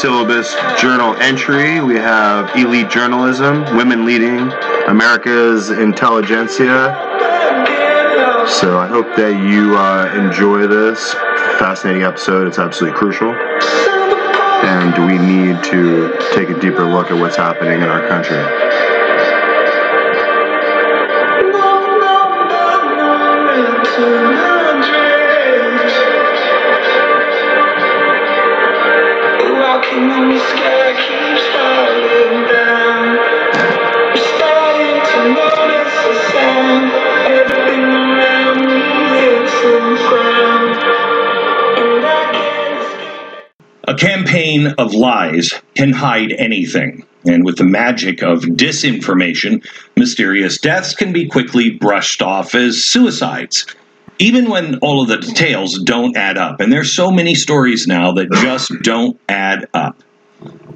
[0.00, 1.82] Syllabus journal entry.
[1.82, 4.50] We have elite journalism, women leading
[4.88, 6.96] America's intelligentsia.
[8.48, 11.12] So I hope that you uh, enjoy this
[11.58, 12.48] fascinating episode.
[12.48, 13.34] It's absolutely crucial.
[14.64, 18.38] And we need to take a deeper look at what's happening in our country.
[44.30, 51.12] Campaign of lies can hide anything, and with the magic of disinformation, mysterious deaths can
[51.12, 53.66] be quickly brushed off as suicides,
[54.20, 56.60] even when all of the details don't add up.
[56.60, 60.00] And there's so many stories now that just don't add up.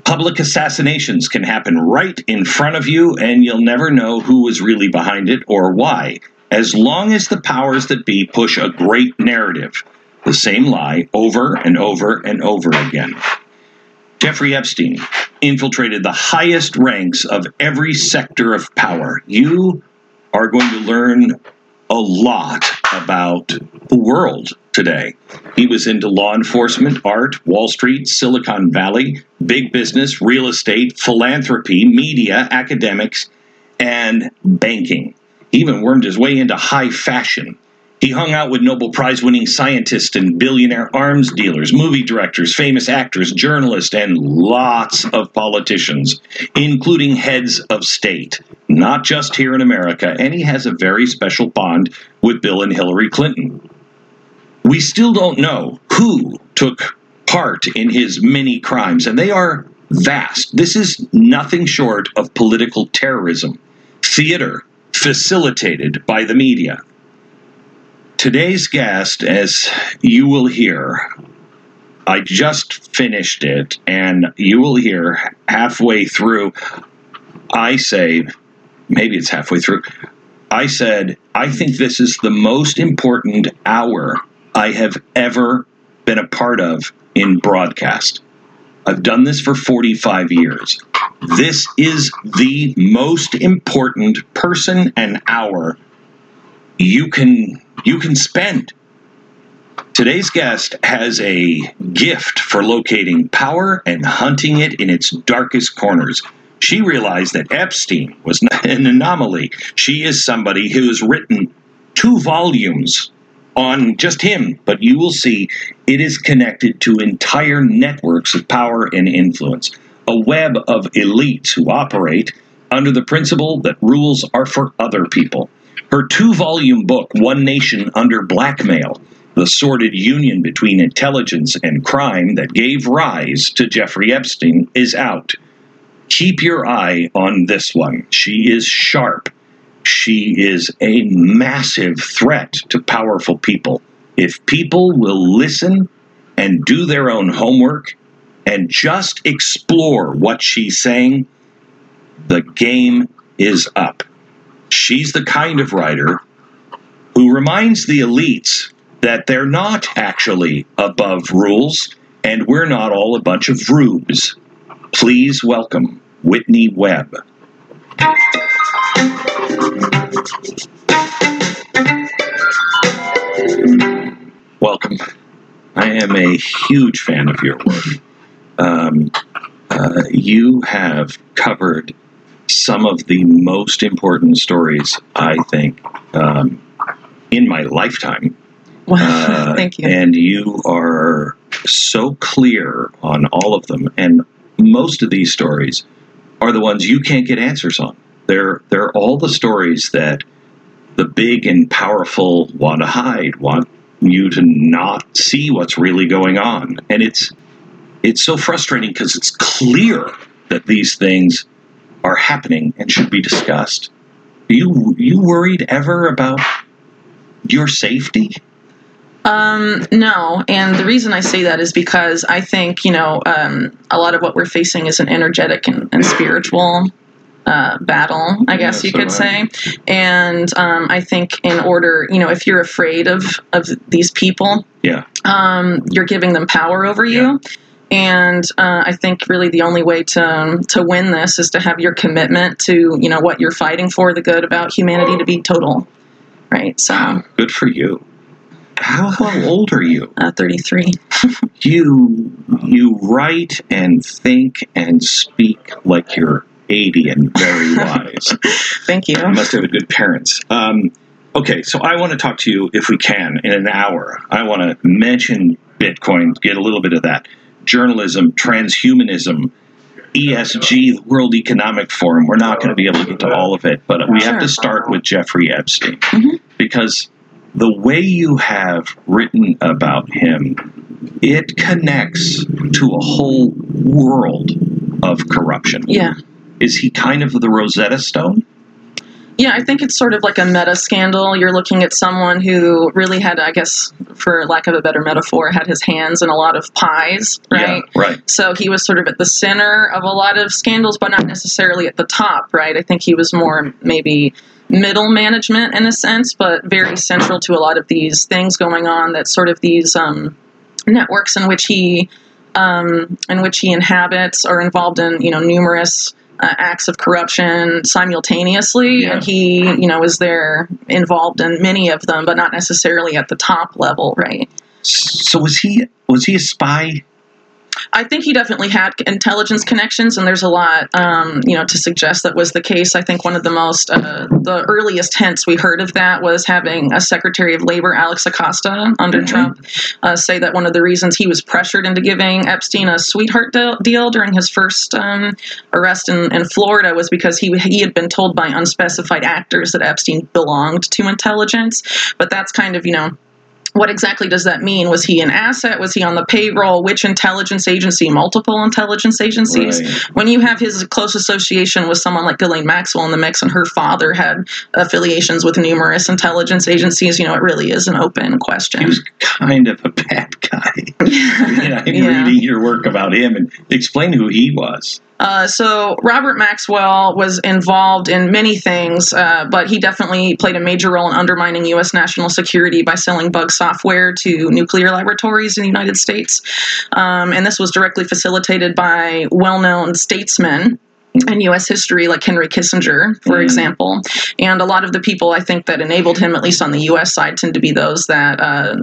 [0.05, 4.61] Public assassinations can happen right in front of you, and you'll never know who was
[4.61, 6.19] really behind it or why,
[6.51, 9.85] as long as the powers that be push a great narrative
[10.25, 13.15] the same lie over and over and over again.
[14.25, 14.97] Jeffrey Epstein
[15.43, 19.23] infiltrated the highest ranks of every sector of power.
[19.27, 19.83] You
[20.33, 21.39] are going to learn
[21.91, 22.65] a lot
[22.95, 23.49] about
[23.89, 25.13] the world today.
[25.57, 31.85] He was into law enforcement, art, Wall Street, Silicon Valley, big business, real estate, philanthropy,
[31.85, 33.29] media, academics,
[33.79, 35.15] and banking.
[35.53, 37.59] He even wormed his way into high fashion.
[38.05, 42.87] He hung out with Nobel Prize winning scientists and billionaire arms dealers, movie directors, famous
[42.87, 46.21] actors, journalists, and lots of politicians,
[46.55, 50.15] including heads of state, not just here in America.
[50.19, 53.71] And he has a very special bond with Bill and Hillary Clinton.
[54.65, 60.55] We still don't know who took part in his many crimes, and they are vast.
[60.55, 63.59] This is nothing short of political terrorism,
[64.03, 66.83] theater facilitated by the media.
[68.17, 69.69] Today's guest, as
[70.01, 71.11] you will hear,
[72.07, 76.53] I just finished it, and you will hear halfway through,
[77.53, 78.27] I say,
[78.89, 79.83] maybe it's halfway through,
[80.51, 84.17] I said, I think this is the most important hour
[84.55, 85.67] I have ever
[86.05, 88.23] been a part of in broadcast.
[88.87, 90.79] I've done this for 45 years.
[91.37, 95.77] This is the most important person and hour
[96.79, 98.73] you can you can spend.
[99.93, 101.61] Today's guest has a
[101.93, 106.23] gift for locating power and hunting it in its darkest corners.
[106.61, 109.53] She realized that Epstein was an anomaly.
[109.77, 111.53] She is somebody who has written
[111.95, 113.13] two volumes
[113.57, 115.49] on just him, but you will see
[115.87, 119.71] it is connected to entire networks of power and influence,
[120.09, 122.33] a web of elites who operate
[122.71, 125.49] under the principle that rules are for other people.
[125.91, 129.01] Her two volume book, One Nation Under Blackmail
[129.35, 135.35] The Sordid Union Between Intelligence and Crime That Gave Rise to Jeffrey Epstein, is out.
[136.09, 138.07] Keep your eye on this one.
[138.11, 139.29] She is sharp.
[139.85, 143.83] She is a massive threat to powerful people.
[144.17, 145.89] If people will listen
[146.37, 147.97] and do their own homework
[148.47, 151.27] and just explore what she's saying,
[152.29, 153.09] the game
[153.39, 154.03] is up.
[154.75, 156.21] She's the kind of writer
[157.15, 163.21] who reminds the elites that they're not actually above rules and we're not all a
[163.21, 164.37] bunch of rubes.
[164.93, 167.15] Please welcome Whitney Webb.
[174.61, 174.99] Welcome.
[175.77, 177.85] I am a huge fan of your work.
[178.59, 179.13] Um,
[179.71, 181.95] uh, you have covered
[182.65, 185.81] some of the most important stories, I think,
[186.15, 186.61] um,
[187.31, 188.37] in my lifetime.
[188.87, 189.89] Wow, Uh, thank you.
[189.89, 193.89] And you are so clear on all of them.
[193.97, 194.27] And
[194.59, 195.87] most of these stories
[196.43, 197.97] are the ones you can't get answers on.
[198.27, 200.23] They're they're all the stories that
[200.97, 203.67] the big and powerful want to hide, want
[204.01, 206.77] you to not see what's really going on.
[206.91, 207.33] And it's
[208.03, 210.11] it's so frustrating because it's clear
[210.51, 211.47] that these things
[212.05, 213.91] are happening and should be discussed.
[214.51, 216.41] Are you you worried ever about
[217.49, 218.31] your safety?
[219.25, 223.77] Um, no, and the reason I say that is because I think you know um,
[223.91, 226.91] a lot of what we're facing is an energetic and, and spiritual
[227.47, 229.49] uh, battle, I guess Yeah, you could so, say.
[229.87, 234.67] And um, I think in order, you know, if you're afraid of of these people,
[234.83, 235.05] Yeah.
[235.25, 237.41] um, you're giving them power over you.
[237.91, 241.79] And uh, I think really the only way to to win this is to have
[241.79, 245.43] your commitment to you know what you're fighting for, the good about humanity to be
[245.43, 245.87] total,
[246.51, 246.79] right?
[246.81, 248.05] So, Good for you.
[248.77, 250.13] How, how old are you?
[250.17, 250.93] uh, 33.
[251.61, 252.33] You
[252.65, 258.35] you write and think and speak like you're 80 and very wise.
[258.87, 259.17] Thank you.
[259.17, 260.41] You must have good parents.
[260.51, 260.93] Um,
[261.35, 264.19] okay, so I want to talk to you, if we can, in an hour.
[264.31, 267.27] I want to mention Bitcoin, get a little bit of that.
[267.65, 269.51] Journalism, transhumanism,
[270.15, 272.27] ESG, the World Economic Forum.
[272.27, 274.41] We're not going to be able to get to all of it, but we have
[274.41, 276.41] to start with Jeffrey Epstein Mhm.
[276.57, 277.11] because
[277.55, 280.57] the way you have written about him,
[281.21, 284.51] it connects to a whole world
[285.03, 285.83] of corruption.
[285.89, 286.15] Yeah.
[286.61, 288.45] Is he kind of the Rosetta Stone?
[289.37, 291.37] Yeah, I think it's sort of like a meta scandal.
[291.37, 295.51] You're looking at someone who really had, I guess, for lack of a better metaphor,
[295.51, 297.83] had his hands in a lot of pies, right?
[297.95, 298.31] Yeah, right.
[298.31, 301.27] So he was sort of at the center of a lot of scandals, but not
[301.27, 302.77] necessarily at the top, right?
[302.77, 304.33] I think he was more maybe
[304.69, 308.87] middle management in a sense, but very central to a lot of these things going
[308.87, 310.37] on that sort of these um,
[310.87, 312.09] networks in which he
[312.55, 317.85] um, in which he inhabits are involved in you know numerous uh, acts of corruption
[317.85, 319.15] simultaneously Yeah.
[319.15, 323.29] and he you know is there involved in many of them but not necessarily at
[323.29, 324.49] the top level right
[324.83, 327.05] So was he was he a spy?
[327.93, 331.79] I think he definitely had intelligence connections, and there's a lot, um, you know, to
[331.79, 332.95] suggest that was the case.
[332.95, 336.47] I think one of the most, uh, the earliest hints we heard of that was
[336.47, 339.27] having a Secretary of Labor, Alex Acosta, under Mhm.
[339.27, 339.67] Trump,
[340.03, 343.53] uh, say that one of the reasons he was pressured into giving Epstein a sweetheart
[343.53, 345.37] deal, deal during his first um,
[345.73, 349.83] arrest in, in Florida was because he he had been told by unspecified actors that
[349.83, 351.83] Epstein belonged to intelligence.
[352.19, 353.11] But that's kind of, you know
[353.75, 354.89] what exactly does that mean?
[354.89, 355.81] Was he an asset?
[355.81, 356.83] Was he on the payroll?
[356.85, 358.09] Which intelligence agency?
[358.09, 359.83] Multiple intelligence agencies?
[359.83, 360.15] Right.
[360.15, 363.51] When you have his close association with someone like Ghislaine Maxwell in the mix, and
[363.51, 368.39] her father had affiliations with numerous intelligence agencies, you know, it really is an open
[368.39, 368.81] question.
[368.81, 370.71] He was kind of a bad guy.
[371.05, 372.25] yeah, I'm Yeah.
[372.25, 375.01] reading your work about him and explain who he was.
[375.25, 380.61] Uh, so Robert Maxwell was involved in many things, uh, but he definitely played a
[380.61, 381.95] major role in undermining U.S.
[381.95, 386.43] national security by selling bug software to nuclear laboratories in the United States.
[386.93, 390.79] Um, and this was directly facilitated by well-known statesmen
[391.29, 391.67] in U.S.
[391.69, 393.43] history, like Henry Kissinger, for Mm.
[393.45, 394.03] example.
[394.39, 396.81] And a lot of the people I think that enabled him, at least on the
[396.83, 397.15] U.S.
[397.15, 398.77] side, tend to be those that uh,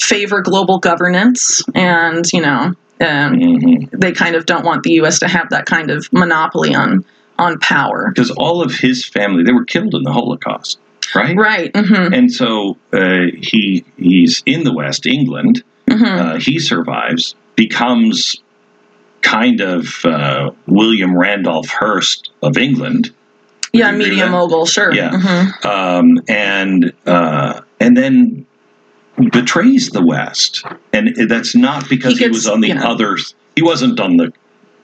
[0.00, 3.90] favor global governance and, you know, um, Mhm.
[3.92, 5.18] they kind of don't want the U.S.
[5.20, 7.04] to have that kind of monopoly on
[7.38, 8.10] on power.
[8.14, 10.78] Because all of his family, they were killed in the Holocaust,
[11.14, 11.34] right?
[11.36, 11.74] Right.
[11.74, 15.62] hmm And so uh, he he's in the West, England.
[15.88, 18.42] hmm Uh, he survives, becomes
[19.22, 23.10] kind of uh, William Randolph Hearst of England.
[23.72, 24.66] yeah, you agree with media mogul.
[24.66, 24.92] Sure.
[24.92, 25.10] Yeah.
[25.12, 28.46] hmm um, and uh, and then
[29.28, 32.88] betrays the West, and that's not because He he, was on the yeah.
[32.88, 33.18] other.
[33.56, 34.32] He wasn't on the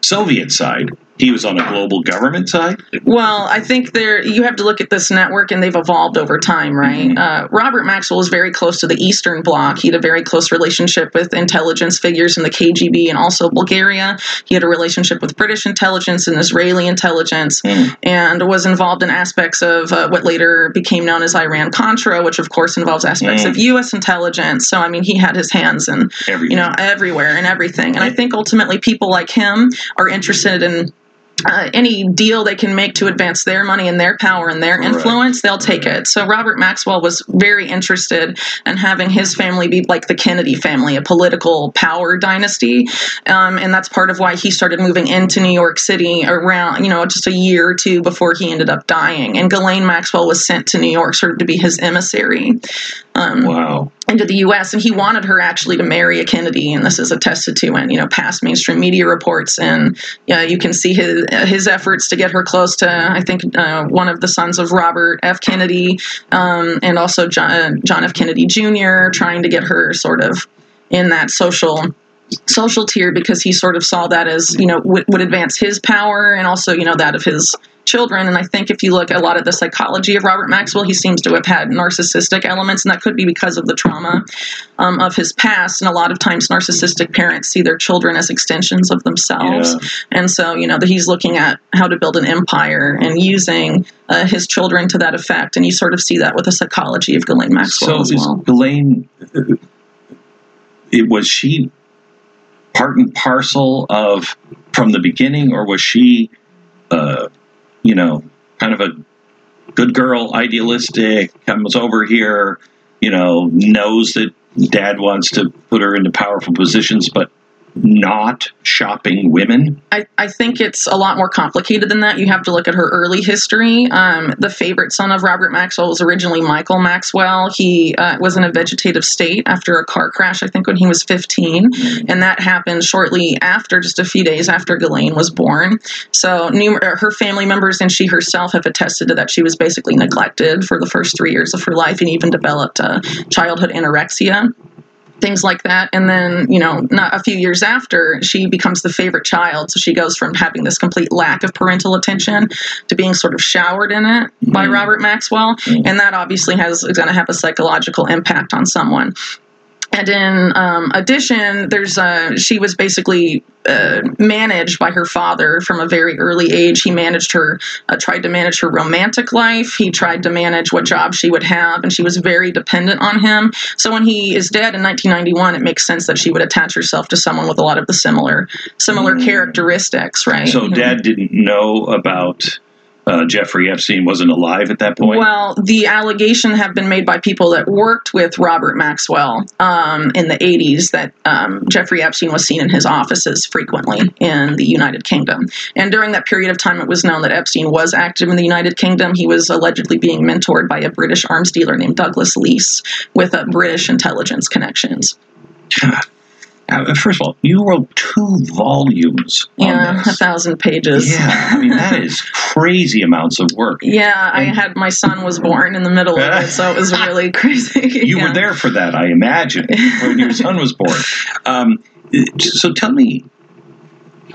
[0.03, 0.91] Soviet side.
[1.19, 2.83] He was on a global government side.
[3.05, 6.39] Well, I think there you have to look at this network, and they've evolved over
[6.39, 7.09] time, right?
[7.11, 7.19] Mhm.
[7.19, 9.79] Uh, Robert Maxwell was very close to the Eastern Bloc.
[9.79, 14.17] He had a very close relationship with intelligence figures in the KGB and also Bulgaria.
[14.45, 17.61] He had a relationship with British intelligence and Israeli intelligence.
[17.65, 17.97] Mm.
[18.03, 22.39] and was involved in aspects of uh, what later became known as Iran Contra, which
[22.39, 23.51] of course involves aspects Mm.
[23.51, 23.93] of U.S.
[23.93, 24.69] intelligence.
[24.69, 27.95] So I mean, he had his hands in you know everywhere and everything.
[27.97, 30.91] And I think ultimately people like him are interested in.
[31.45, 34.81] Uh, any deal they can make to advance their money and their power and their
[34.81, 36.07] influence, they'll take it.
[36.07, 40.97] So Robert Maxwell was very interested in having his family be like the Kennedy family,
[40.97, 42.87] a political power dynasty,
[43.27, 46.91] um, and that's part of why he started moving into New York City around, you
[46.91, 49.37] know, just a year or two before he ended up dying.
[49.37, 52.61] And Ghislaine Maxwell was sent to New York sort of to be his emissary
[53.17, 53.93] um, wow.
[54.09, 54.73] Into the U.S.
[54.73, 57.91] And he wanted her actually to marry a Kennedy, and this is attested to in
[57.91, 59.59] you know past mainstream media reports.
[59.59, 63.43] And yeah, you can see his his efforts to get her close to I think
[63.57, 65.41] uh, one of the sons of Robert F.
[65.41, 65.99] Kennedy,
[66.33, 68.15] um, and also John, John F.
[68.15, 69.11] Kennedy Jr.
[69.13, 70.47] trying to get her sort of
[70.91, 71.85] in that social
[72.47, 76.35] social tier because he sort of saw that as you know would advance his power
[76.35, 77.55] and also you know that of his
[77.87, 80.49] children and i think if you look at a lot of the psychology of robert
[80.49, 83.75] maxwell he seems to have had narcissistic elements and that could be because of the
[83.75, 84.25] trauma
[84.79, 88.29] um, of his past and a lot of times narcissistic parents see their children as
[88.31, 89.89] extensions of themselves Yeah.
[90.19, 93.87] and so you know that he's looking at how to build an empire and using
[94.09, 97.15] uh, his children to that effect and you sort of see that with the psychology
[97.17, 99.09] of Ghislaine maxwell So as is well Ghislaine?
[100.93, 101.71] It was she
[102.75, 104.37] part and parcel of
[104.73, 106.31] from the beginning, or was she,
[106.91, 107.29] uh,
[107.87, 108.23] you know,
[108.59, 108.89] kind of a
[109.75, 112.59] good girl, idealistic, comes over here,
[113.01, 114.35] you know, knows that
[114.71, 117.31] dad wants to put her into powerful positions, but
[117.77, 119.81] not shopping women?
[119.93, 122.19] I, I think it's a lot more complicated than that.
[122.19, 123.87] You have to look at her early history.
[123.91, 127.51] Um, the favorite son of Robert Maxwell was originally Michael Maxwell.
[127.51, 130.87] He uh, was in a vegetative state after a car crash, I think, when he
[130.87, 131.71] was 15.
[132.09, 135.79] And that happened shortly after, just a few days after Ghislaine was born.
[136.13, 139.57] So numer- uh, her family members and she herself have attested to that she was
[139.57, 143.71] basically neglected for the first three years of her life and even developed uh, childhood
[143.71, 144.53] anorexia
[145.21, 145.89] things like that.
[145.93, 149.71] And then, you know, not a few years after, she becomes the favorite child.
[149.71, 152.49] So she goes from having this complete lack of parental attention
[152.89, 154.73] to being sort of showered in it by Mm.
[154.73, 155.57] Robert Maxwell.
[155.57, 155.83] Mm.
[155.87, 159.15] And that obviously has going to have a psychological impact on someone.
[159.97, 165.81] And in um, addition, there's uh, she was basically uh, managed by her father from
[165.81, 166.83] a very early age.
[166.83, 169.75] He managed her, uh, tried to manage her romantic life.
[169.75, 173.21] He tried to manage what job she would have, and she was very dependent on
[173.21, 173.53] him.
[173.79, 177.09] So when he is dead in 1991, it makes sense that she would attach herself
[177.09, 178.49] to someone with a lot of the similar
[178.79, 179.25] similar Mm.
[179.25, 180.47] characteristics, right?
[180.49, 182.59] So dad didn't know about
[183.07, 185.21] uh, Jeffrey Epstein wasn't alive at that point.
[185.21, 190.27] Well, the allegation have been made by people that worked with Robert Maxwell um, in
[190.27, 195.05] the 80s that um, Jeffrey Epstein was seen in his offices frequently in the United
[195.05, 195.47] Kingdom.
[195.77, 198.45] And during that period of time, it was known that Epstein was active in the
[198.45, 199.15] United Kingdom.
[199.15, 202.83] He was allegedly being mentored by a British arms dealer named Douglas Leese
[203.15, 205.17] with uh, British intelligence connections.
[205.83, 206.01] Uh,
[206.97, 211.09] First of all, you wrote two volumes on Yeah, a thousand pages.
[211.09, 213.81] Yeah, I mean that is crazy amounts of work.
[213.83, 216.93] Yeah, I had my son was born in the middle of it, so it was
[217.07, 217.89] really crazy.
[218.07, 218.29] You Yeah.
[218.29, 219.67] were there for that, I imagine,
[220.03, 220.99] when your son was born.
[221.47, 221.79] Um,
[222.41, 223.25] so tell me,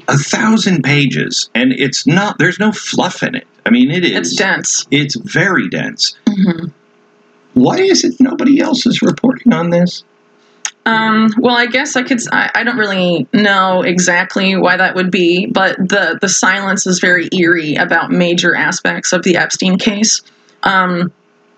[0.07, 2.37] a thousand pages, and it's not.
[2.37, 3.47] There's no fluff in it.
[3.65, 4.15] I mean, it is.
[4.17, 4.87] It's dense.
[4.91, 6.15] It's very dense.
[6.27, 6.67] hmm
[7.53, 10.03] Why is it nobody else is reporting on this?
[10.85, 12.19] Um, well, I guess I could.
[12.31, 16.99] I, I don't really know exactly why that would be, but the the silence is
[16.99, 20.21] very eerie about major aspects of the Epstein case.
[20.63, 21.13] Um,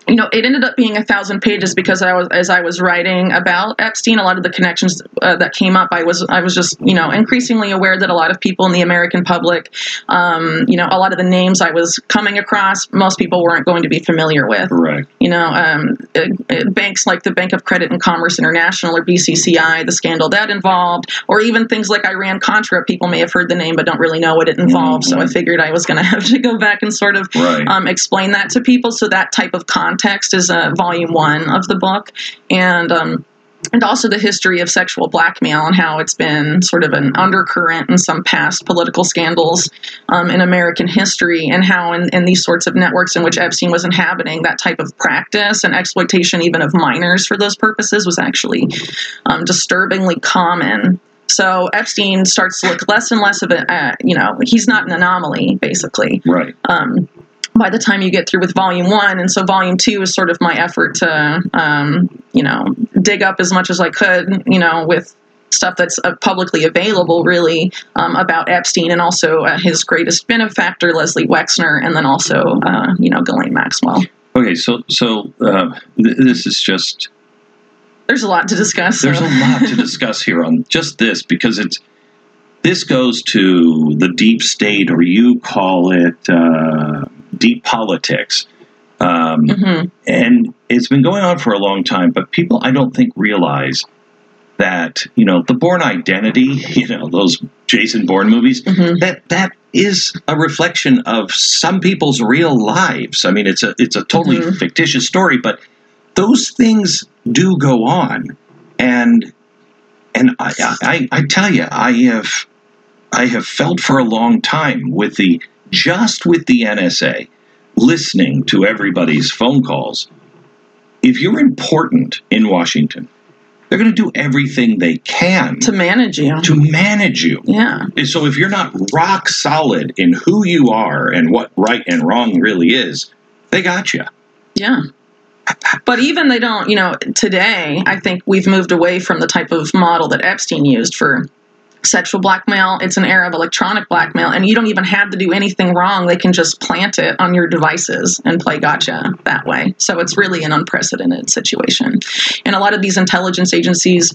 [0.07, 2.81] you know, it ended up being a thousand pages because I was as I was
[2.81, 6.41] writing about Epstein, a lot of the connections uh, that came up, I was I
[6.41, 9.73] was just you know increasingly aware that a lot of people in the American public,
[10.09, 13.65] um, you know, a lot of the names I was coming across, most people weren't
[13.65, 15.09] going to be familiar with Correct.
[15.19, 19.05] you know, um, uh, uh, banks like the Bank of Credit and Commerce International or
[19.05, 22.83] BCCI, the scandal that involved, or even things like Iran Contra.
[22.85, 25.05] People may have heard the name but don't really know what it involved.
[25.05, 25.33] So I Mhm.
[25.33, 27.67] figured I was going to have to go back and sort of Right.
[27.67, 28.91] um, explain that to people.
[28.91, 32.11] So that type of context is uh, volume one of the book,
[32.49, 32.91] and.
[32.91, 33.25] Um,
[33.71, 37.89] and also the history of sexual blackmail and how it's been sort of an undercurrent
[37.89, 39.69] in some past political scandals
[40.09, 43.71] um, in American history, and how in, in these sorts of networks in which Epstein
[43.71, 48.19] was inhabiting, that type of practice and exploitation, even of minors for those purposes, was
[48.19, 48.67] actually
[49.27, 50.99] um, disturbingly common.
[51.29, 54.83] So Epstein starts to look less and less of a, uh, you know, he's not
[54.83, 56.53] an anomaly, basically right.
[56.67, 57.07] um,
[57.55, 59.19] by the time you get through with volume one.
[59.19, 62.65] And so volume two is sort of my effort to, um, you know,
[63.01, 65.15] dig up as much as I could, you know, with
[65.51, 70.93] stuff that's uh, publicly available really um, about Epstein and also uh, his greatest benefactor,
[70.93, 74.03] Leslie Wexner, and then also, uh, you know, Ghislaine Maxwell.
[74.35, 74.55] Okay.
[74.55, 77.09] So so uh, th- this is just
[78.07, 78.99] There's a lot to discuss.
[79.01, 81.79] so- There's a lot to discuss here on just this because it's
[82.63, 87.03] this goes to the deep state, or you call it uh,
[87.37, 88.45] deep politics,
[88.99, 89.91] um, Mhm.
[90.07, 92.11] and it's been going on for a long time.
[92.11, 93.83] But people, I don't think, realize
[94.57, 96.41] that you know the Bourne Identity,
[96.79, 98.99] you know those Jason Bourne movies, Mhm.
[98.99, 103.25] that that is a reflection of some people's real lives.
[103.25, 104.57] I mean, it's a it's a totally Mhm.
[104.57, 105.59] fictitious story, but
[106.15, 108.37] those things do go on,
[108.77, 109.33] and
[110.15, 112.45] and I, I I tell you, I have
[113.11, 115.41] I have felt for a long time with the
[115.73, 117.27] just with the NSA
[117.75, 120.07] listening to everybody's phone calls.
[121.01, 123.09] If you're important in Washington,
[123.67, 126.39] they're going to do everything they can to manage you.
[126.41, 127.41] to manage you.
[127.43, 127.87] Yeah.
[127.97, 132.03] And so if you're not rock solid in who you are and what right and
[132.03, 133.11] wrong really is,
[133.49, 134.05] they got you.
[134.53, 134.83] Yeah.
[135.85, 139.51] But even they don't, you know, today, I think we've moved away from the type
[139.51, 141.25] of model that Epstein used for
[141.85, 142.79] sexual blackmail.
[142.81, 146.07] It's an era of electronic blackmail, and you don't even have to do anything wrong.
[146.07, 149.75] They can just plant it on your devices and play gotcha that way.
[149.77, 151.99] So it's really an unprecedented situation.
[152.45, 154.13] And a lot of these intelligence agencies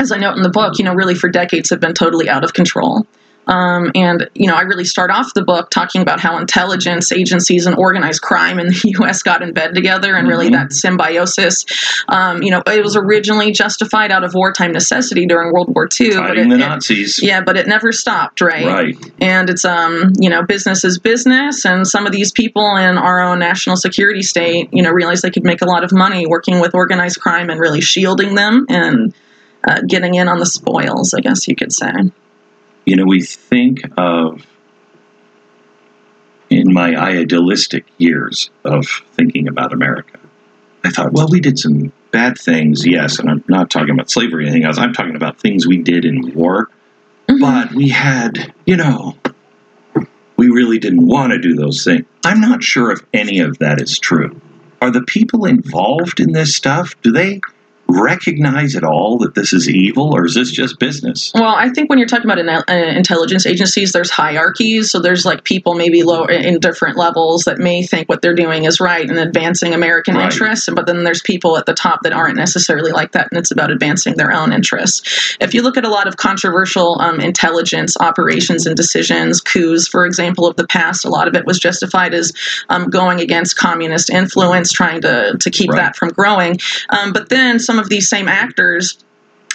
[0.00, 2.42] as I note in the book, you know, really for decades have been totally out
[2.42, 3.06] of control.
[3.46, 7.66] Um, and you know, I really start off the book talking about how intelligence agencies
[7.66, 9.22] and organized crime in the U.S.
[9.22, 10.52] got in bed together, and really Mhm.
[10.52, 11.64] that symbiosis.
[12.08, 16.10] Um, you know, it was originally justified out of wartime necessity during World War II,
[16.10, 17.20] but Fighting it, the it- Nazis.
[17.22, 18.66] yeah, but it never stopped, right?
[18.66, 18.96] Right.
[19.20, 23.20] and it's um you know business is business and some of these people in our
[23.20, 26.60] own national security state you know realized they could make a lot of money working
[26.60, 29.14] with organized crime and really shielding them and
[29.68, 31.90] uh, getting in on the spoils i guess you could say
[32.84, 34.46] you know, we think of
[36.48, 40.18] in my idealistic years of thinking about America,
[40.84, 44.44] I thought, well, we did some bad things, yes, and I'm not talking about slavery
[44.44, 44.78] or anything else.
[44.78, 46.68] I'm talking about things we did in war,
[47.28, 47.40] mm-hmm.
[47.40, 49.16] but we had, you know,
[50.36, 52.04] we really didn't want to do those things.
[52.24, 54.40] I'm not sure if any of that is true.
[54.80, 57.00] Are the people involved in this stuff?
[57.02, 57.40] Do they
[57.92, 61.32] recognize at all that this is evil, or is this just business?
[61.34, 62.62] Well, I think when you're talking about in, uh,
[62.96, 64.90] intelligence agencies, there's hierarchies.
[64.90, 68.64] So there's like people maybe low in different levels that may think what they're doing
[68.64, 70.30] is right and advancing American Right.
[70.32, 70.68] interests.
[70.72, 73.70] But then there's people at the top that aren't necessarily like that, and it's about
[73.70, 75.36] advancing their own interests.
[75.40, 80.04] If you look at a lot of controversial um, intelligence operations and decisions, coups, for
[80.06, 82.32] example, of the past, a lot of it was justified as
[82.68, 85.76] um, going against communist influence, trying to to keep Right.
[85.78, 86.58] that from growing.
[86.90, 88.98] Um, but then some of these same actors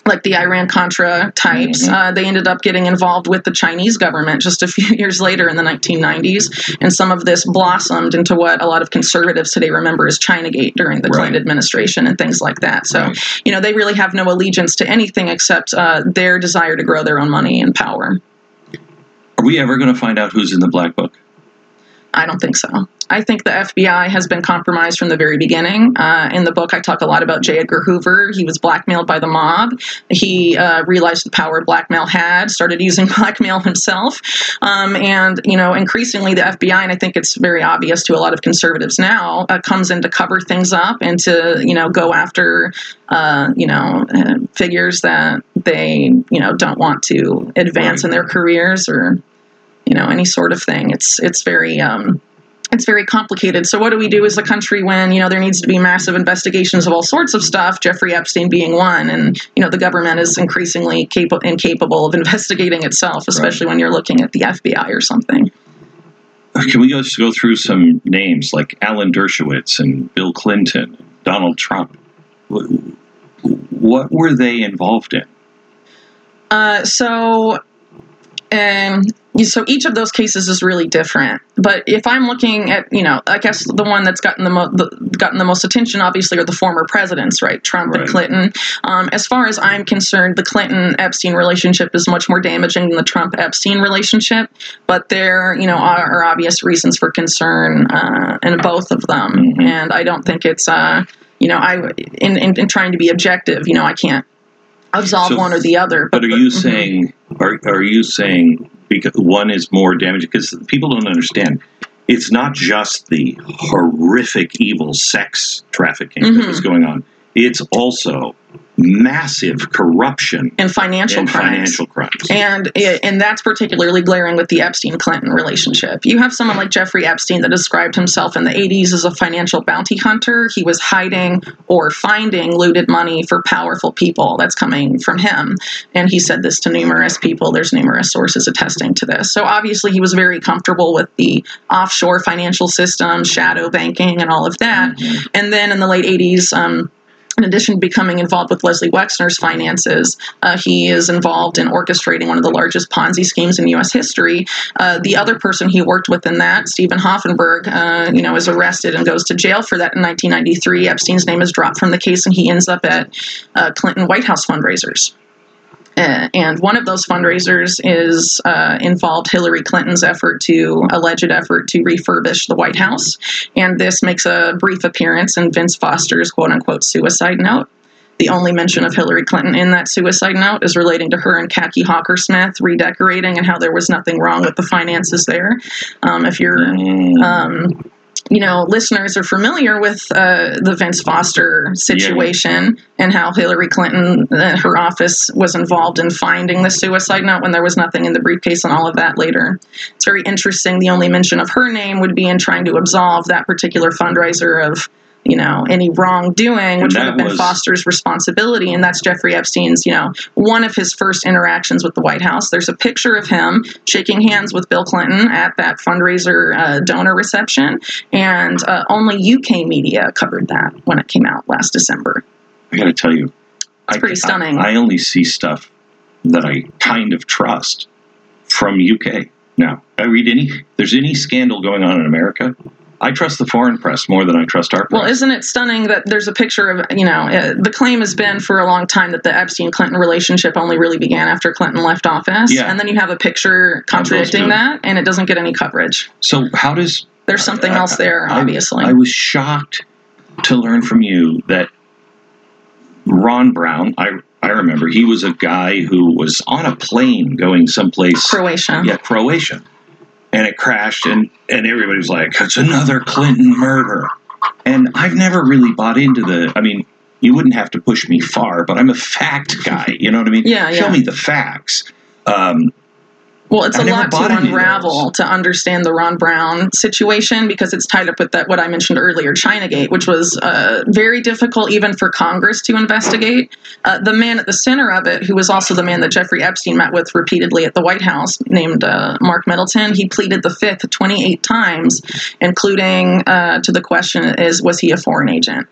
[0.08, 1.92] like the Iran Contra types, Mhm.
[1.92, 5.50] uh, they ended up getting involved with the Chinese government just a few years later
[5.50, 6.78] in the 1990s.
[6.80, 10.74] And some of this blossomed into what a lot of conservatives today remember as Chinagate
[10.76, 12.86] during the Clinton administration and things like that.
[12.86, 13.18] So, Right.
[13.46, 17.04] you know, they really have no allegiance to anything except uh, their desire to grow
[17.04, 18.20] their own money and power.
[19.40, 21.18] Are we ever going to find out who's in the black book?
[22.16, 22.88] I don't think so.
[23.10, 25.96] I think the FBI has been compromised from the very beginning.
[25.96, 27.60] Uh, in the book, I talk a lot about J.
[27.60, 28.32] Edgar Hoover.
[28.34, 29.80] He was blackmailed by the mob.
[30.10, 34.22] He uh, realized the power blackmail had, started using blackmail himself.
[34.62, 38.20] Um, and, you know, increasingly the FBI, and I think it's very obvious to a
[38.20, 41.90] lot of conservatives now, uh, comes in to cover things up and to, you know,
[41.90, 42.74] go after,
[43.10, 48.24] uh, you know, uh, figures that they, you know, don't want to advance in their
[48.24, 49.20] careers or,
[49.86, 50.92] you know, any sort of thing.
[50.92, 52.22] It's, it's very, um,
[52.72, 53.66] it's very complicated.
[53.66, 55.78] So what do we do as a country when you know there needs to be
[55.78, 57.80] massive investigations of all sorts of stuff?
[57.80, 62.84] Jeffrey Epstein being one, and you know the government is increasingly capable incapable of investigating
[62.84, 65.52] itself, especially when you're looking at the FBI or something.
[66.56, 71.98] Can we just go through some names like Alan Dershowitz and Bill Clinton, Donald Trump?
[72.48, 75.26] What were they involved in?
[76.50, 77.60] Uh, so,
[78.52, 79.04] um,
[79.44, 81.42] so each of those cases is really different.
[81.58, 84.70] But if I'm looking at, you know, I guess the one that's gotten the, mo-
[84.72, 87.62] the gotten the most attention, obviously, are the former presidents, right?
[87.64, 88.02] Trump Right.
[88.02, 88.54] and Clinton.
[88.84, 92.98] Um, as far as I'm concerned, the Clinton Epstein relationship is much more damaging than
[92.98, 94.50] the Trump Epstein relationship.
[94.88, 99.34] But there, you know, are, are obvious reasons for concern uh, in both of them,
[99.34, 99.64] Mhm.
[99.64, 101.04] and I don't think it's, uh,
[101.40, 104.26] you know, I in, in in trying to be objective, you know, I can't
[105.00, 106.10] absolve So- one or the other.
[106.12, 110.90] But are you saying are are you saying because one is more damaging because people
[110.90, 111.62] don't understand
[112.08, 116.48] it's not just the horrific evil sex trafficking that Mhm.
[116.48, 117.04] was going on
[117.34, 118.36] it's also
[118.78, 121.76] massive corruption and financial and crimes.
[121.76, 122.72] financial crimes And
[123.04, 126.06] and that's particularly glaring with the Epstein Clinton relationship.
[126.06, 129.62] You have someone like Jeffrey Epstein that described himself in the 80s as a financial
[129.64, 130.50] bounty hunter.
[130.54, 134.38] He was hiding or finding looted money for powerful people.
[134.38, 135.56] That's coming from him.
[135.94, 137.52] And he said this to numerous people.
[137.52, 139.32] There's numerous sources attesting to this.
[139.32, 144.46] So obviously he was very comfortable with the offshore financial system, shadow banking, and all
[144.46, 144.98] of that.
[144.98, 145.28] Mhm.
[145.34, 146.92] And then in the late 80s, um,
[147.38, 152.28] in addition to becoming involved with Leslie Wexner's finances, uh, he is involved in orchestrating
[152.28, 153.92] one of the largest Ponzi schemes in U.S.
[153.92, 154.46] history.
[154.80, 158.48] Uh, the other person he worked with in that, Steven Hoffenberg, uh, you know, is
[158.48, 160.88] arrested and goes to jail for that in 1993.
[160.88, 163.14] Epstein's name is dropped from the case, and he ends up at
[163.56, 165.14] uh, Clinton White House fundraisers.
[165.98, 171.68] Uh, and one of those fundraisers is uh, involved Hillary Clinton's effort to alleged effort
[171.70, 173.18] to refurbish the White House,
[173.56, 177.70] and this makes a brief appearance in Vince Foster's quote unquote suicide note.
[178.18, 181.54] The only mention of Hillary Clinton in that suicide note is relating to her and
[181.54, 185.60] Kaki Hockersmith redecorating and how there was nothing wrong with the finances there.
[186.02, 187.22] Um, if you're Mm.
[187.24, 187.92] um,
[188.30, 194.28] you know, listeners are familiar with uh, the Vince Foster situation and how Hillary Clinton,
[194.32, 198.14] uh, her office, was involved in finding the suicide note when there was nothing in
[198.14, 199.60] the briefcase and all of that later.
[199.96, 200.80] It's very interesting.
[200.80, 204.72] The only mention of her name would be in trying to absolve that particular fundraiser
[204.72, 204.90] of
[205.26, 208.74] you know, any wrongdoing, which would have been was- Foster's responsibility.
[208.74, 212.50] And that's Jeffrey Epstein's, you know, one of his first interactions with the White House.
[212.52, 217.16] There's a picture of him shaking hands with Bill Clinton at that fundraiser uh, donor
[217.16, 217.80] reception.
[218.14, 222.24] And uh, only UK media covered that when it came out last December.
[222.72, 223.26] I got to tell you,
[223.90, 224.60] It's I, pretty stunning.
[224.60, 225.72] I, I only see stuff
[226.26, 227.88] that I kind of trust
[228.48, 229.28] from UK.
[229.58, 230.52] Now, I read any.
[230.76, 232.56] There's any scandal going on in America,
[233.02, 234.92] I trust the foreign press more than I trust our press.
[235.02, 238.16] Well, isn't it stunning that there's a picture of, you know, uh, the claim has
[238.16, 241.84] been for a long time that the Epstein Clinton relationship only really began after Clinton
[241.84, 242.54] left office.
[242.54, 242.70] Yeah.
[242.70, 246.10] And then you have a picture contradicting that, and it doesn't get any coverage.
[246.22, 248.86] so how does There's something I- else there, I- obviously.
[248.86, 249.84] I was shocked
[250.44, 251.70] to learn from you that
[253.06, 257.66] Ron Brown, I I remember he was a guy who was on a plane going
[257.68, 258.84] someplace Croatia.
[258.86, 259.62] yeah, Croatia.
[260.36, 264.10] And it crashed and and everybody was like, It's another Clinton murder.
[264.66, 266.86] And I've never really bought into the I mean,
[267.22, 269.96] you wouldn't have to push me far, but I'm a fact guy.
[270.00, 270.44] You know what I mean?
[270.46, 270.92] Yeah, Show yeah.
[270.92, 271.92] me the facts.
[272.26, 272.74] Um,
[273.56, 277.86] Well, it's I a lot to unravel to understand the Ron Brown situation because it's
[277.86, 281.96] tied up with that what I mentioned earlier, ChinaGate, which was uh, very difficult even
[281.96, 283.56] for Congress to investigate.
[283.86, 286.44] Uh, the man at the center of it, who was also the man that Jeffrey
[286.44, 290.50] Epstein met with repeatedly at the White House, named uh, Mark Middleton, he pleaded the
[290.50, 292.02] fifth 28 times,
[292.42, 295.66] including uh, to the question is was he a foreign agent?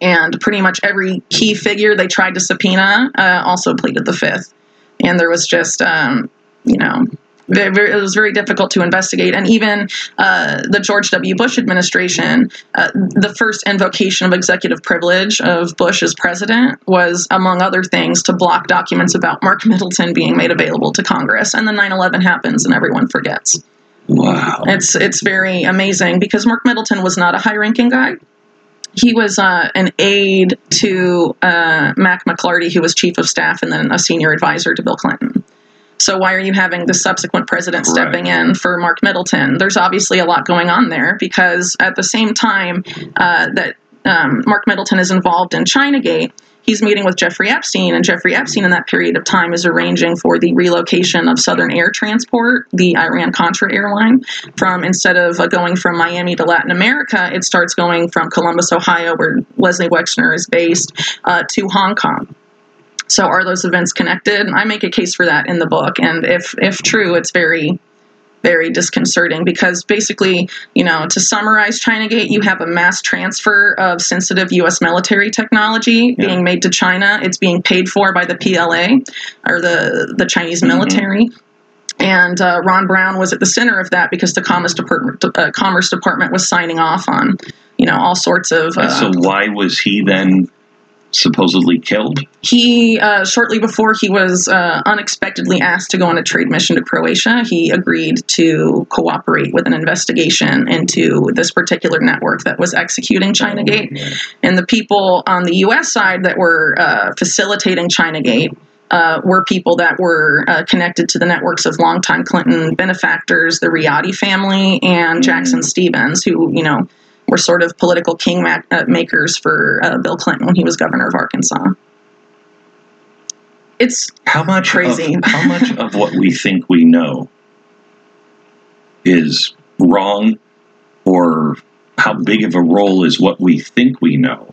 [0.00, 4.52] And pretty much every key figure they tried to subpoena uh, also pleaded the fifth.
[5.02, 6.28] And there was just um,
[6.64, 7.06] you know,
[7.50, 9.34] very, very, it was very difficult to investigate.
[9.34, 11.34] And even uh, the George W.
[11.34, 17.60] Bush administration, uh, the first invocation of executive privilege of Bush as president was, among
[17.60, 21.54] other things, to block documents about Mark Middleton being made available to Congress.
[21.54, 23.62] And then 9 11 happens and everyone forgets.
[24.06, 24.62] wow.
[24.66, 28.14] It's it's very amazing because Mark Middleton was not a high ranking guy.
[28.92, 33.72] He was uh, an aide to uh, Mack McLarty, who was chief of staff and
[33.72, 35.44] then a senior advisor to Bill Clinton.
[36.00, 39.58] So why are you having the subsequent president stepping in for Mark Middleton?
[39.58, 42.84] There's obviously a lot going on there because at the same time
[43.16, 46.32] uh, that um, Mark Middleton is involved in ChinaGate,
[46.62, 50.16] he's meeting with Jeffrey Epstein, and Jeffrey Epstein in that period of time is arranging
[50.16, 54.22] for the relocation of Southern Air Transport, the Iran Contra airline,
[54.56, 58.72] from instead of uh, going from Miami to Latin America, it starts going from Columbus,
[58.72, 60.92] Ohio, where Leslie Wexner is based,
[61.24, 62.34] uh, to Hong Kong.
[63.10, 64.48] So are those events connected?
[64.48, 67.78] I make a case for that in the book, and if if true, it's very
[68.42, 74.00] very disconcerting because basically, you know, to summarize ChinaGate, you have a mass transfer of
[74.00, 74.80] sensitive U.S.
[74.80, 76.26] military technology Yeah.
[76.26, 77.18] being made to China.
[77.22, 79.00] It's being paid for by the PLA
[79.46, 80.68] or the the Chinese Mhm.
[80.68, 81.30] military.
[81.98, 85.50] And uh, Ron Brown was at the center of that because the Commerce Department, uh,
[85.50, 87.36] Commerce Department was signing off on,
[87.76, 88.78] you know, all sorts of.
[88.78, 90.48] Uh, so why was he then
[91.12, 92.20] supposedly killed?
[92.42, 96.76] he uh, shortly before he was uh, unexpectedly asked to go on a trade mission
[96.76, 102.72] to Croatia, he agreed to cooperate with an investigation into this particular network that was
[102.74, 104.00] executing ChinaGate.
[104.42, 105.92] And the people on the U.S.
[105.92, 108.56] side that were uh, facilitating ChinaGate.
[108.92, 113.68] Uh, were people that were uh, connected to the networks of longtime Clinton benefactors, the
[113.68, 116.88] Riady family, and Jackson Stevens, who you know
[117.30, 120.76] were sort of political king ma- uh, makers for uh, Bill Clinton when he was
[120.76, 121.72] governor of Arkansas.
[123.78, 125.14] It's How much Crazy.
[125.14, 127.30] Of, how much of what we think we know
[129.04, 130.38] is wrong,
[131.04, 131.56] or
[131.96, 134.52] how big of a role is what we think we know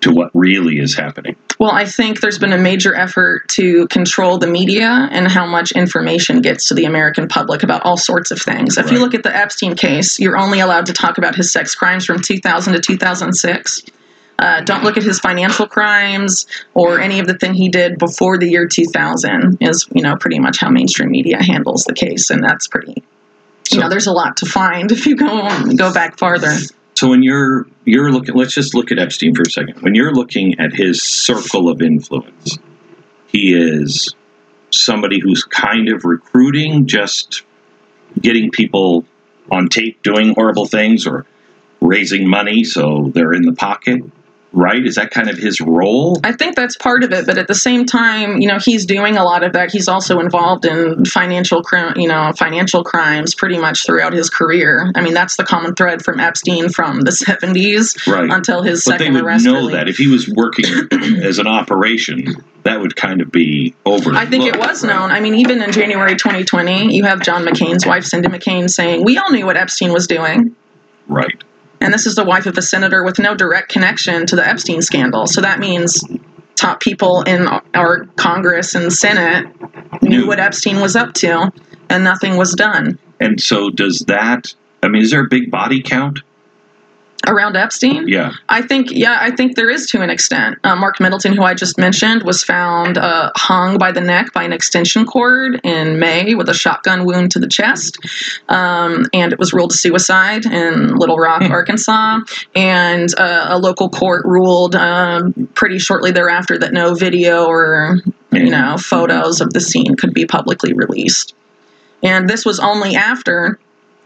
[0.00, 1.36] to what really is happening?
[1.58, 5.72] Well, I think there's been a major effort to control the media and how much
[5.72, 8.78] information gets to the American public about all sorts of things.
[8.78, 11.74] If you look at the Epstein case, you're only allowed to talk about his sex
[11.74, 13.82] crimes from 2000 to 2006.
[14.38, 18.38] Uh, don't look at his financial crimes or any of the thing he did before
[18.38, 22.30] the year 2000 is, you know, pretty much how mainstream media handles the case.
[22.30, 23.02] And that's pretty, you
[23.64, 26.54] So- know, there's a lot to find if you go, go back farther.
[26.98, 29.82] So when you're you're looking, let's just look at Epstein for a second.
[29.82, 32.58] When you're looking at his circle of influence,
[33.28, 34.16] he is
[34.72, 37.44] somebody who's kind of recruiting, just
[38.20, 39.04] getting people
[39.48, 41.24] on tape doing horrible things, or
[41.80, 44.02] raising money so they're in the pocket.
[44.52, 44.84] Right?
[44.86, 46.18] Is that kind of his role?
[46.24, 49.18] I think that's part of it, but at the same time, you know, he's doing
[49.18, 49.70] a lot of that.
[49.70, 51.62] He's also involved in financial,
[51.96, 54.90] you know, financial crimes pretty much throughout his career.
[54.94, 58.30] I mean, that's the common thread from Epstein from the '70s Right.
[58.30, 59.44] until his But they second would arrest.
[59.44, 59.72] know really.
[59.74, 60.64] that if he was working
[61.22, 62.24] as an operation,
[62.62, 64.14] that would kind of be over.
[64.14, 65.10] I think it was known.
[65.10, 69.18] I mean, even in January 2020, you have John McCain's wife, Cindy McCain, saying, "We
[69.18, 70.56] all knew what Epstein was doing."
[71.06, 71.44] Right.
[71.80, 74.82] And this is the wife of a senator with no direct connection to the Epstein
[74.82, 75.26] scandal.
[75.26, 76.02] So that means
[76.56, 79.46] top people in our Congress and Senate
[80.02, 80.26] knew Knew.
[80.26, 81.52] what Epstein was up to,
[81.88, 82.98] and nothing was done.
[83.20, 84.54] And so does that?
[84.82, 86.20] I mean, is there a big body count?
[87.26, 88.06] Around Epstein?
[88.06, 88.32] Yeah.
[88.48, 90.56] I think, yeah, I think there is to an extent.
[90.64, 94.44] Uh, Mark Middleton, who I just mentioned, was found uh, hung by the neck by
[94.44, 97.98] an extension cord in May with a shotgun wound to the chest.
[98.48, 102.20] Um, and it was ruled a suicide in Little Rock, Arkansas.
[102.54, 107.98] And uh, a local court ruled um, pretty shortly thereafter that no video or,
[108.32, 111.34] you know, photos of the scene could be publicly released.
[112.02, 113.58] And this was only after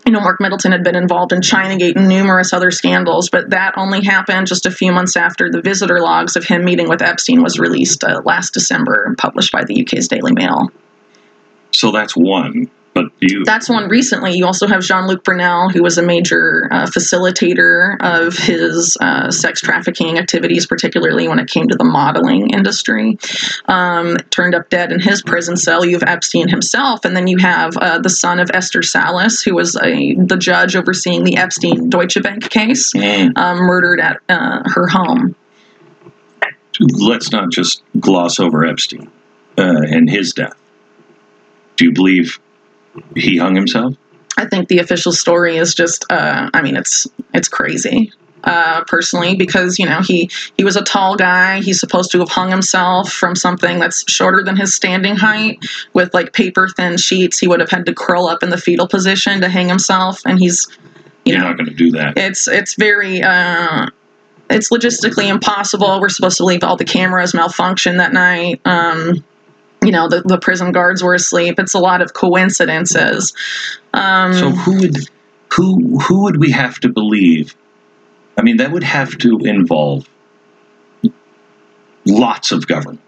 [0.04, 3.74] you know, Mark Middleton had been involved in Chinagate and numerous other scandals, but that
[3.76, 7.42] only happened just a few months after the visitor logs of him meeting with Epstein
[7.42, 10.70] was released uh, last December and published by the UK's Daily Mail.
[11.72, 12.70] So that's one.
[12.94, 13.42] But you.
[13.44, 14.34] That's one recently.
[14.36, 19.30] You also have Jean Luc Brunel, who was a major uh, facilitator of his uh,
[19.30, 23.16] sex trafficking activities, particularly when it came to the modeling industry.
[23.64, 25.86] Um, turned up dead in his prison cell.
[25.86, 29.54] You have Epstein himself, and then you have uh, the son of Esther Salas, who
[29.54, 33.36] was a, the judge overseeing the Epstein Deutsche Bank case, Mm.
[33.38, 35.34] um, murdered at uh, her home.
[36.80, 39.10] let's not just gloss over Epstein
[39.56, 40.56] uh, and his death.
[41.76, 42.38] Do you believe
[43.16, 43.94] he hung himself?
[44.36, 48.12] I think the official story is just uh, I mean it's it's crazy.
[48.44, 51.60] Uh, personally, because you know he he was a tall guy.
[51.60, 56.12] He's supposed to have hung himself from something that's shorter than his standing height, with
[56.12, 57.38] like paper thin sheets.
[57.38, 60.40] He would have had to curl up in the fetal position to hang himself, and
[60.40, 60.66] he's
[61.24, 62.14] you You're know not going to do that.
[62.16, 63.86] it's it's very uh,
[64.50, 66.00] it's logistically impossible.
[66.00, 68.60] We're supposed to leave all the cameras malfunction that night.
[68.64, 69.24] Um,
[69.82, 71.58] you know, the, the prison guards were asleep.
[71.58, 73.32] It's a lot of coincidences.
[73.92, 74.96] Um, So who would
[75.52, 77.54] who who would we have to believe?
[78.38, 80.08] I mean, that would have to involve
[82.06, 83.00] lots of government,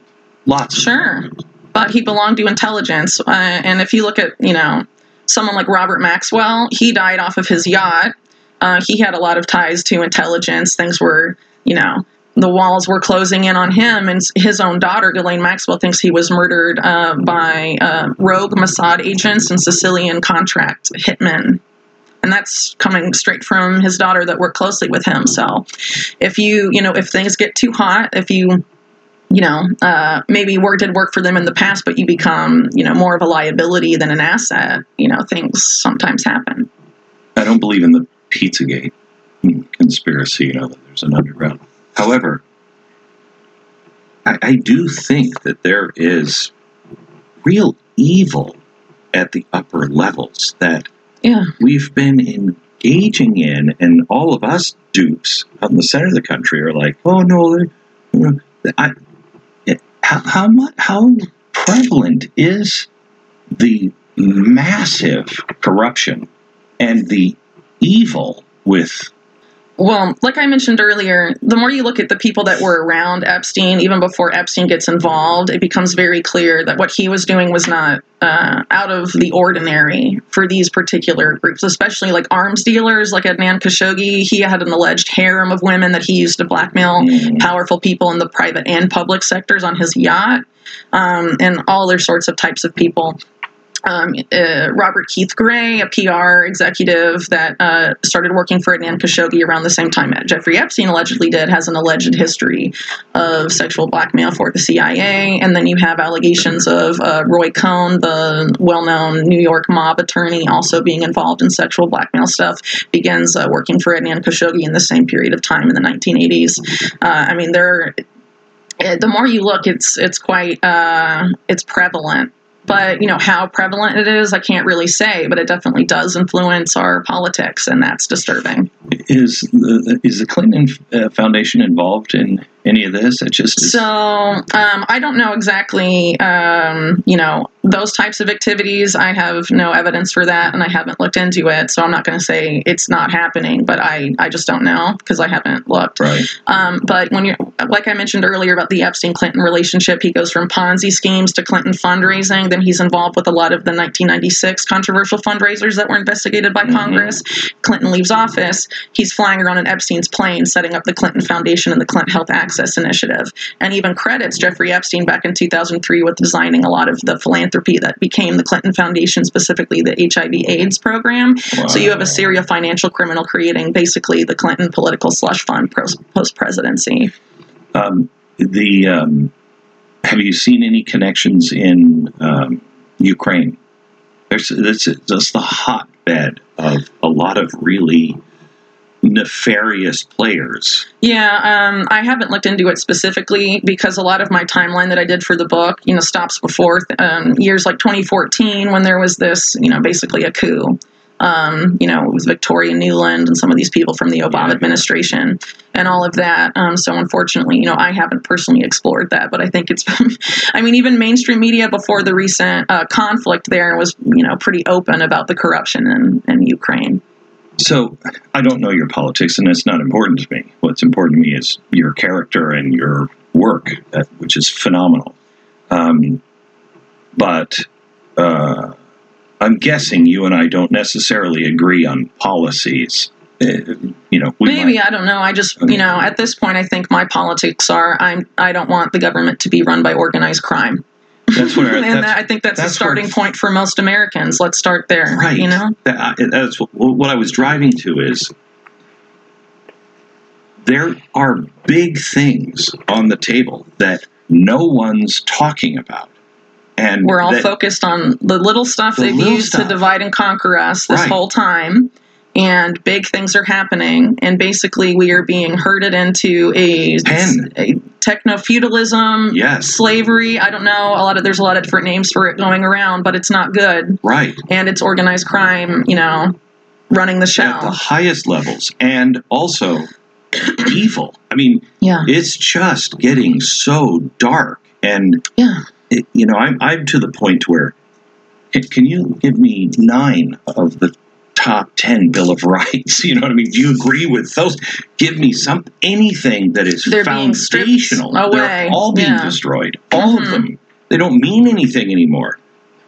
[0.46, 0.76] lots.
[0.76, 1.14] Of Sure.
[1.22, 1.44] government.
[1.72, 3.20] but he belonged to intelligence.
[3.20, 4.84] Uh, and if you look at, you know,
[5.26, 8.12] someone like Robert Maxwell, he died off of his yacht.
[8.60, 10.76] Uh, he had a lot of ties to intelligence.
[10.76, 12.04] Things were, you know,
[12.36, 16.10] the walls were closing in on him, and his own daughter, Ghislaine Maxwell, thinks he
[16.10, 21.60] was murdered uh, by uh, rogue Mossad agents and Sicilian contract hitmen.
[22.22, 25.26] And that's coming straight from his daughter that worked closely with him.
[25.26, 25.66] So,
[26.20, 28.64] if you, you know, if things get too hot, if you
[29.30, 32.68] you know, uh, maybe work did work for them in the past, but you become,
[32.72, 34.84] you know, more of a liability than an asset.
[34.96, 36.70] You know, things sometimes happen.
[37.36, 38.92] I don't believe in the Pizzagate
[39.72, 40.46] conspiracy.
[40.46, 41.60] You know that there's an underground.
[41.96, 42.42] However,
[44.26, 46.52] I, I do think that there is
[47.44, 48.56] real evil
[49.12, 50.88] at the upper levels that
[51.22, 56.14] Yeah, we've been engaging in, and all of us dupes out in the center of
[56.14, 57.68] the country are like, oh no, you
[58.14, 58.38] know,
[58.78, 58.92] I,
[60.02, 61.10] how how much how
[61.52, 62.88] prevalent is
[63.50, 65.26] the massive
[65.60, 66.28] corruption
[66.78, 67.36] and the
[67.80, 69.10] evil with
[69.76, 73.24] Well, like I mentioned earlier, the more you look at the people that were around
[73.24, 77.50] Epstein, even before Epstein gets involved, it becomes very clear that what he was doing
[77.50, 83.10] was not uh, out of the ordinary for these particular groups, especially like arms dealers
[83.10, 84.22] like Adnan Khashoggi.
[84.22, 87.40] He had an alleged harem of women that he used to blackmail Mm.
[87.40, 90.42] powerful people in the private and public sectors on his yacht,
[90.92, 93.18] um, and all other sorts of types of people
[93.86, 99.44] um, uh, Robert Keith Gray, a PR executive that uh, started working for Adnan Khashoggi
[99.44, 102.72] around the same time that Jeffrey Epstein allegedly did, has an alleged history
[103.14, 105.38] of sexual blackmail for the CIA.
[105.40, 109.98] And then you have allegations of uh, Roy Cohn, the well known New York mob
[110.00, 112.58] attorney, also being involved in sexual blackmail stuff,
[112.92, 116.58] begins uh, working for Adnan Khashoggi in the same period of time in the 1980s.
[117.02, 117.94] Uh, I mean, there.
[118.80, 122.32] uh, The more you look, it's it's quite uh, it's prevalent
[122.66, 126.16] but you know how prevalent it is i can't really say but it definitely does
[126.16, 128.70] influence our politics and that's disturbing.
[129.08, 133.20] Is the, is the Clinton uh, Foundation involved in any of this?
[133.22, 138.28] It just is, so um, i don't know exactly um, you know those types of
[138.28, 141.90] activities i have no evidence for that and i haven't looked into it so i'm
[141.90, 145.28] not going to say it's not happening but i, I just don't know because i
[145.28, 146.24] haven't looked right.
[146.46, 147.36] Um, but when you're,
[147.68, 151.42] like I mentioned earlier about the Epstein Clinton relationship, he goes from Ponzi schemes to
[151.42, 152.50] Clinton fundraising.
[152.50, 156.64] Then he's involved with a lot of the 1996 controversial fundraisers that were investigated by
[156.64, 156.72] Mhm.
[156.72, 157.22] Congress.
[157.62, 158.68] Clinton leaves office.
[158.92, 162.30] He's flying around in Epstein's plane, setting up the Clinton Foundation and the Clinton Health
[162.30, 166.88] Access Access Initiative, and even credits Jeffrey Epstein back in 2003 with designing a lot
[166.88, 171.36] of the philanthropy that became the Clinton Foundation, specifically the HIV/AIDS program.
[171.38, 176.36] So you have a serial financial criminal creating basically the Clinton political slush fund post
[176.36, 177.12] presidency.
[177.74, 179.32] Um, the um,
[180.04, 182.64] have you seen any connections in um,
[182.98, 183.58] Ukraine?
[184.28, 188.16] There's that's that's the hotbed of a lot of really
[189.04, 190.86] nefarious players.
[191.00, 194.98] Yeah, um, I haven't looked into it specifically because a lot of my timeline that
[194.98, 198.98] I did for the book, you know, stops before um, years like 2014 when there
[198.98, 200.78] was this, you know, basically a coup.
[201.20, 204.50] Um, you know, it was Victoria Nuland and some of these people from the Obama
[204.50, 205.38] administration
[205.72, 206.52] and all of that.
[206.56, 209.84] Um, so unfortunately, you know, I haven't personally explored that, but I think it's,
[210.54, 214.66] I mean, even mainstream media before the recent uh, conflict there was, you know, pretty
[214.66, 217.00] open about the corruption in, in Ukraine.
[217.58, 217.96] So
[218.34, 220.52] I don't know your politics, and that's not important to me.
[220.60, 223.70] What's important to me is your character and your work,
[224.18, 225.14] which is phenomenal.
[225.70, 226.22] Um,
[227.16, 227.58] but
[228.16, 228.72] uh,
[229.40, 233.10] I'm guessing you and I don't necessarily agree on policies.
[233.42, 233.74] Uh,
[234.10, 235.18] you know, maybe might, I don't know.
[235.18, 238.70] I just, you know, at this point, I think my politics are I'm I don't
[238.70, 240.84] want the government to be run by organized crime.
[241.26, 244.40] That's where, and that's, that, I think that's, that's a starting point for most Americans.
[244.40, 245.16] Let's start there.
[245.18, 245.36] Right.
[245.38, 245.70] You know.
[245.84, 248.32] That, that's what, what I was driving to is
[250.66, 256.08] there are big things on the table that no one's talking about,
[256.76, 260.12] and We're all focused on the little stuff The they've little used to divide and
[260.12, 261.08] conquer us this Right.
[261.08, 261.90] whole time.
[262.36, 266.96] And big things are happening, and basically we are being herded into a,
[267.56, 269.66] a techno feudalism, Yes.
[269.68, 270.40] slavery.
[270.40, 270.94] I don't know.
[270.96, 273.30] A lot of there's a lot of different names for it going around, but it's
[273.30, 274.00] not good.
[274.02, 276.34] right And it's organized crime, you know,
[276.90, 277.44] running the show.
[277.44, 279.78] at the highest levels, and also
[280.72, 281.14] evil.
[281.30, 285.60] I mean, yeah, it's just getting so dark, and yeah.
[285.90, 287.74] it, you know, I'm I'm to the point where
[288.52, 290.92] can, can you give me nine of the
[291.44, 293.04] top ten Bill of Rights?
[293.04, 293.50] You know what I mean?
[293.50, 294.56] Do you agree with those?
[294.96, 298.12] Give me some anything that is They're foundational.
[298.12, 299.24] They're all being Yeah.
[299.24, 299.76] destroyed.
[299.92, 300.22] All Mhm.
[300.24, 300.58] of them.
[300.88, 302.38] They don't mean anything anymore.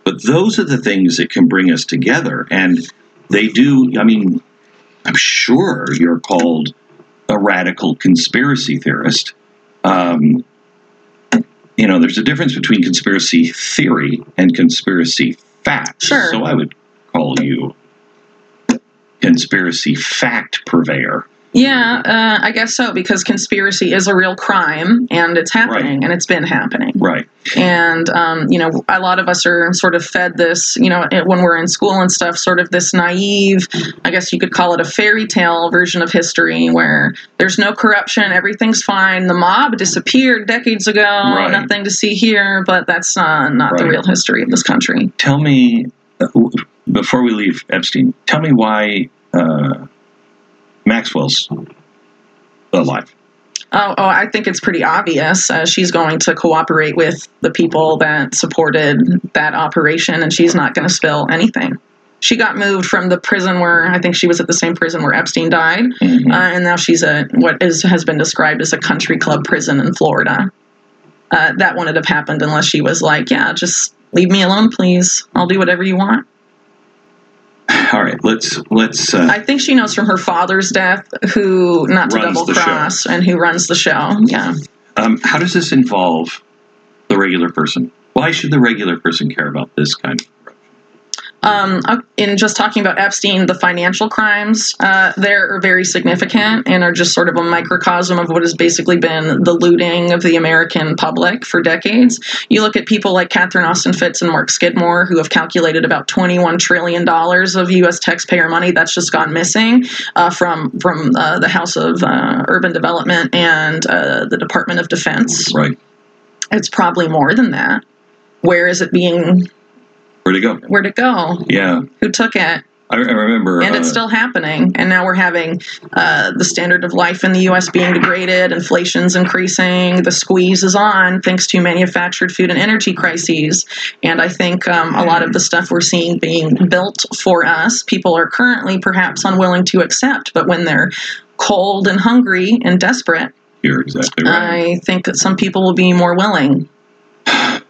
[0.04, 2.78] But those are the things that can bring us together, and
[3.28, 3.92] they do.
[3.98, 4.40] I mean,
[5.04, 6.72] I'm sure you're called
[7.28, 9.34] a radical conspiracy theorist.
[9.84, 10.44] Um,
[11.76, 16.06] you know, there's a difference between conspiracy theory and conspiracy facts.
[16.06, 16.30] Sure.
[16.30, 16.74] So I would
[17.12, 17.74] call you
[19.26, 21.26] conspiracy fact purveyor.
[21.52, 26.12] Yeah, uh, I guess so because conspiracy is a real crime and it's happening and
[26.12, 26.92] it's been happening.
[26.96, 27.26] Right.
[27.56, 31.06] And, um, you know, a lot of us are sort of fed this, you know,
[31.24, 33.66] when we're in school and stuff, sort of this naive,
[34.04, 37.72] I guess you could call it a fairy tale version of history where there's no
[37.72, 39.26] corruption, everything's fine.
[39.26, 41.50] The mob disappeared decades ago, Right.
[41.50, 45.10] nothing to see here, but that's uh, not the real history of this country.
[45.16, 45.86] Tell me,
[46.20, 46.28] uh,
[46.92, 49.86] before we leave Epstein, tell me why uh,
[50.84, 51.48] Maxwell's
[52.72, 53.14] alive.
[53.72, 55.50] Oh, oh, I think it's pretty obvious.
[55.50, 60.74] Uh, she's going to cooperate with the people that supported that operation, and she's not
[60.74, 61.72] going to spill anything.
[62.20, 65.02] She got moved from the prison where I think she was at the same prison
[65.02, 66.32] where Epstein died, Mhm.
[66.32, 69.80] uh, and now she's a what is has been described as a country club prison
[69.80, 70.50] in Florida.
[71.30, 75.26] Uh, that wouldn't have happened unless she was like, "Yeah, just leave me alone, please.
[75.34, 76.26] I'll do whatever you want."
[77.92, 79.12] All right, let's let's.
[79.14, 82.60] Uh, I think she knows from her father's death who not to double the show.
[82.60, 84.16] cross and who runs the show.
[84.24, 84.54] Yeah.
[84.96, 86.42] um, how does this involve
[87.08, 87.92] the regular person?
[88.12, 90.26] Why should the regular person care about this kind of?
[91.42, 91.80] Um,
[92.16, 96.92] in just talking about Epstein, the financial crimes uh, there are very significant and are
[96.92, 100.96] just sort of a microcosm of what has basically been the looting of the American
[100.96, 102.20] public for decades.
[102.48, 106.08] You look at people like Catherine Austin Fitts and Mark Skidmore, who have calculated about
[106.08, 107.98] $21 trillion of U.S.
[108.00, 109.84] taxpayer money that's just gone missing
[110.16, 114.88] uh, from from uh, the House of uh, Urban Development and uh, the Department of
[114.88, 115.54] Defense.
[115.54, 115.78] Right.
[116.52, 117.84] It's probably more than that.
[118.40, 119.48] Where is it being?
[120.26, 120.56] Where'd it go?
[120.66, 121.38] Where'd it go?
[121.48, 122.64] Yeah, Who took it?
[122.90, 123.62] I, I remember.
[123.62, 124.72] and it's uh, still happening.
[124.74, 125.62] And now we're having
[125.92, 127.70] uh, the standard of life in the U.S.
[127.70, 133.66] being degraded, inflation's increasing, the squeeze is on thanks to manufactured food and energy crises.
[134.02, 137.84] And I think um, a lot of the stuff we're seeing being built for us,
[137.84, 140.34] people are currently perhaps unwilling to accept.
[140.34, 140.90] But when they're
[141.36, 144.72] cold and hungry and desperate, You're exactly right.
[144.72, 146.68] I think that some people will be more willing.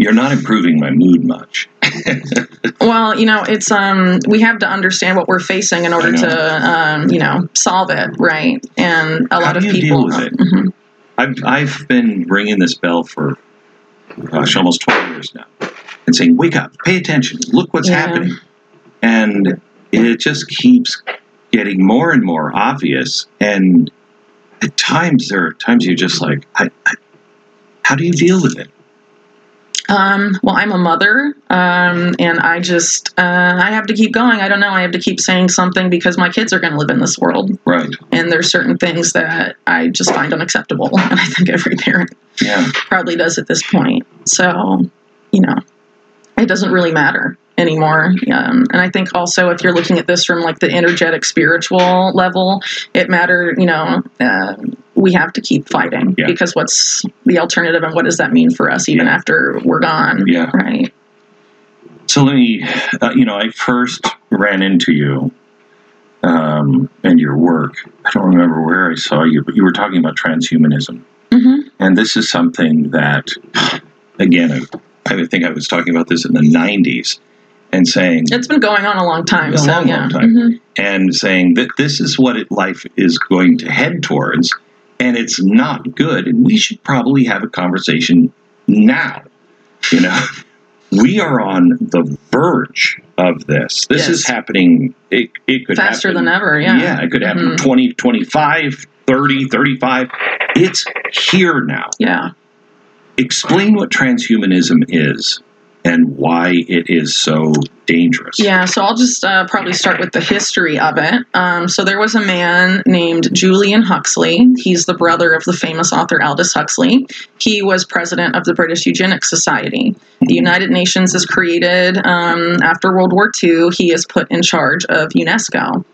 [0.00, 1.68] You're not improving my mood much.
[2.80, 6.70] Well, you know, it's um, we have to understand what we're facing in order to
[6.70, 8.64] um, you know, solve it, right?
[8.78, 10.08] And a How lot do of you people.
[10.08, 10.32] deal with it?
[10.38, 10.72] Mhm.
[11.18, 13.36] I've I've been ringing this bell for
[14.24, 15.44] gosh, almost twenty years now,
[16.06, 17.96] and saying, "Wake up, pay attention, look what's Yeah.
[18.06, 18.36] happening,"
[19.02, 19.60] and
[19.92, 21.02] it just keeps
[21.50, 23.26] getting more and more obvious.
[23.40, 23.90] And
[24.62, 26.94] at times, there are times you're just like, I, I,
[27.82, 28.70] "How do you deal with it?"
[29.90, 34.40] Um, well, I'm a mother, um, and I just uh, I have to keep going.
[34.40, 34.70] I don't know.
[34.70, 37.18] I have to keep saying something because my kids are going to live in this
[37.18, 37.90] world, Right?
[38.12, 42.70] and there's certain things that I just find unacceptable, and I think every parent Yeah.
[42.72, 44.06] probably does at this point.
[44.26, 44.88] So,
[45.32, 45.56] you know,
[46.38, 48.14] it doesn't really matter anymore.
[48.32, 52.12] Um, and I think also if you're looking at this from like the energetic spiritual
[52.14, 52.62] level,
[52.94, 53.54] it matter.
[53.58, 54.54] You know, uh,
[55.00, 56.26] we have to keep fighting Yeah.
[56.26, 59.14] because what's the alternative, and what does that mean for us even Yeah.
[59.14, 60.24] after we're gone?
[60.26, 60.50] Yeah.
[60.54, 60.92] Right.
[62.06, 62.64] So let me,
[63.00, 65.30] uh, you know, I first ran into you
[66.22, 67.74] um, and your work.
[68.04, 71.02] I don't remember where I saw you, but you were talking about transhumanism.
[71.30, 71.68] Mm-hmm.
[71.78, 73.28] And this is something that,
[74.18, 74.60] again, I,
[75.14, 77.20] I think I was talking about this in the 90s
[77.72, 79.54] and saying, It's been going on a long time.
[79.54, 80.00] A so long, yeah.
[80.00, 80.34] long time.
[80.34, 80.60] Mhm.
[80.76, 84.52] and saying that this is what it, life is going to head towards,
[85.00, 88.32] and it's not good, and we should probably have a conversation
[88.68, 89.22] now.
[89.90, 90.26] You know,
[90.92, 93.86] we are on the verge of this.
[93.86, 94.94] This is happening.
[95.10, 96.60] It, it could Faster happen, than ever.
[96.60, 96.78] Yeah.
[96.78, 97.56] Yeah, it could happen Mhm.
[97.56, 100.10] 20, 25, 30, 35.
[100.54, 100.84] It's
[101.30, 101.88] here now.
[101.98, 102.30] Yeah.
[103.16, 105.40] Explain what transhumanism is
[105.84, 107.52] and why it is so
[107.86, 108.38] dangerous.
[108.38, 111.24] Yeah, so I'll just uh, probably start with the history of it.
[111.34, 114.46] Um, so there was a man named Julian Huxley.
[114.56, 117.06] He's the brother of the famous author Aldous Huxley.
[117.38, 119.94] He was president of the British Eugenics Society.
[120.20, 123.70] The United Nations is created um, after World War II.
[123.70, 125.84] He is put in charge of UNESCO.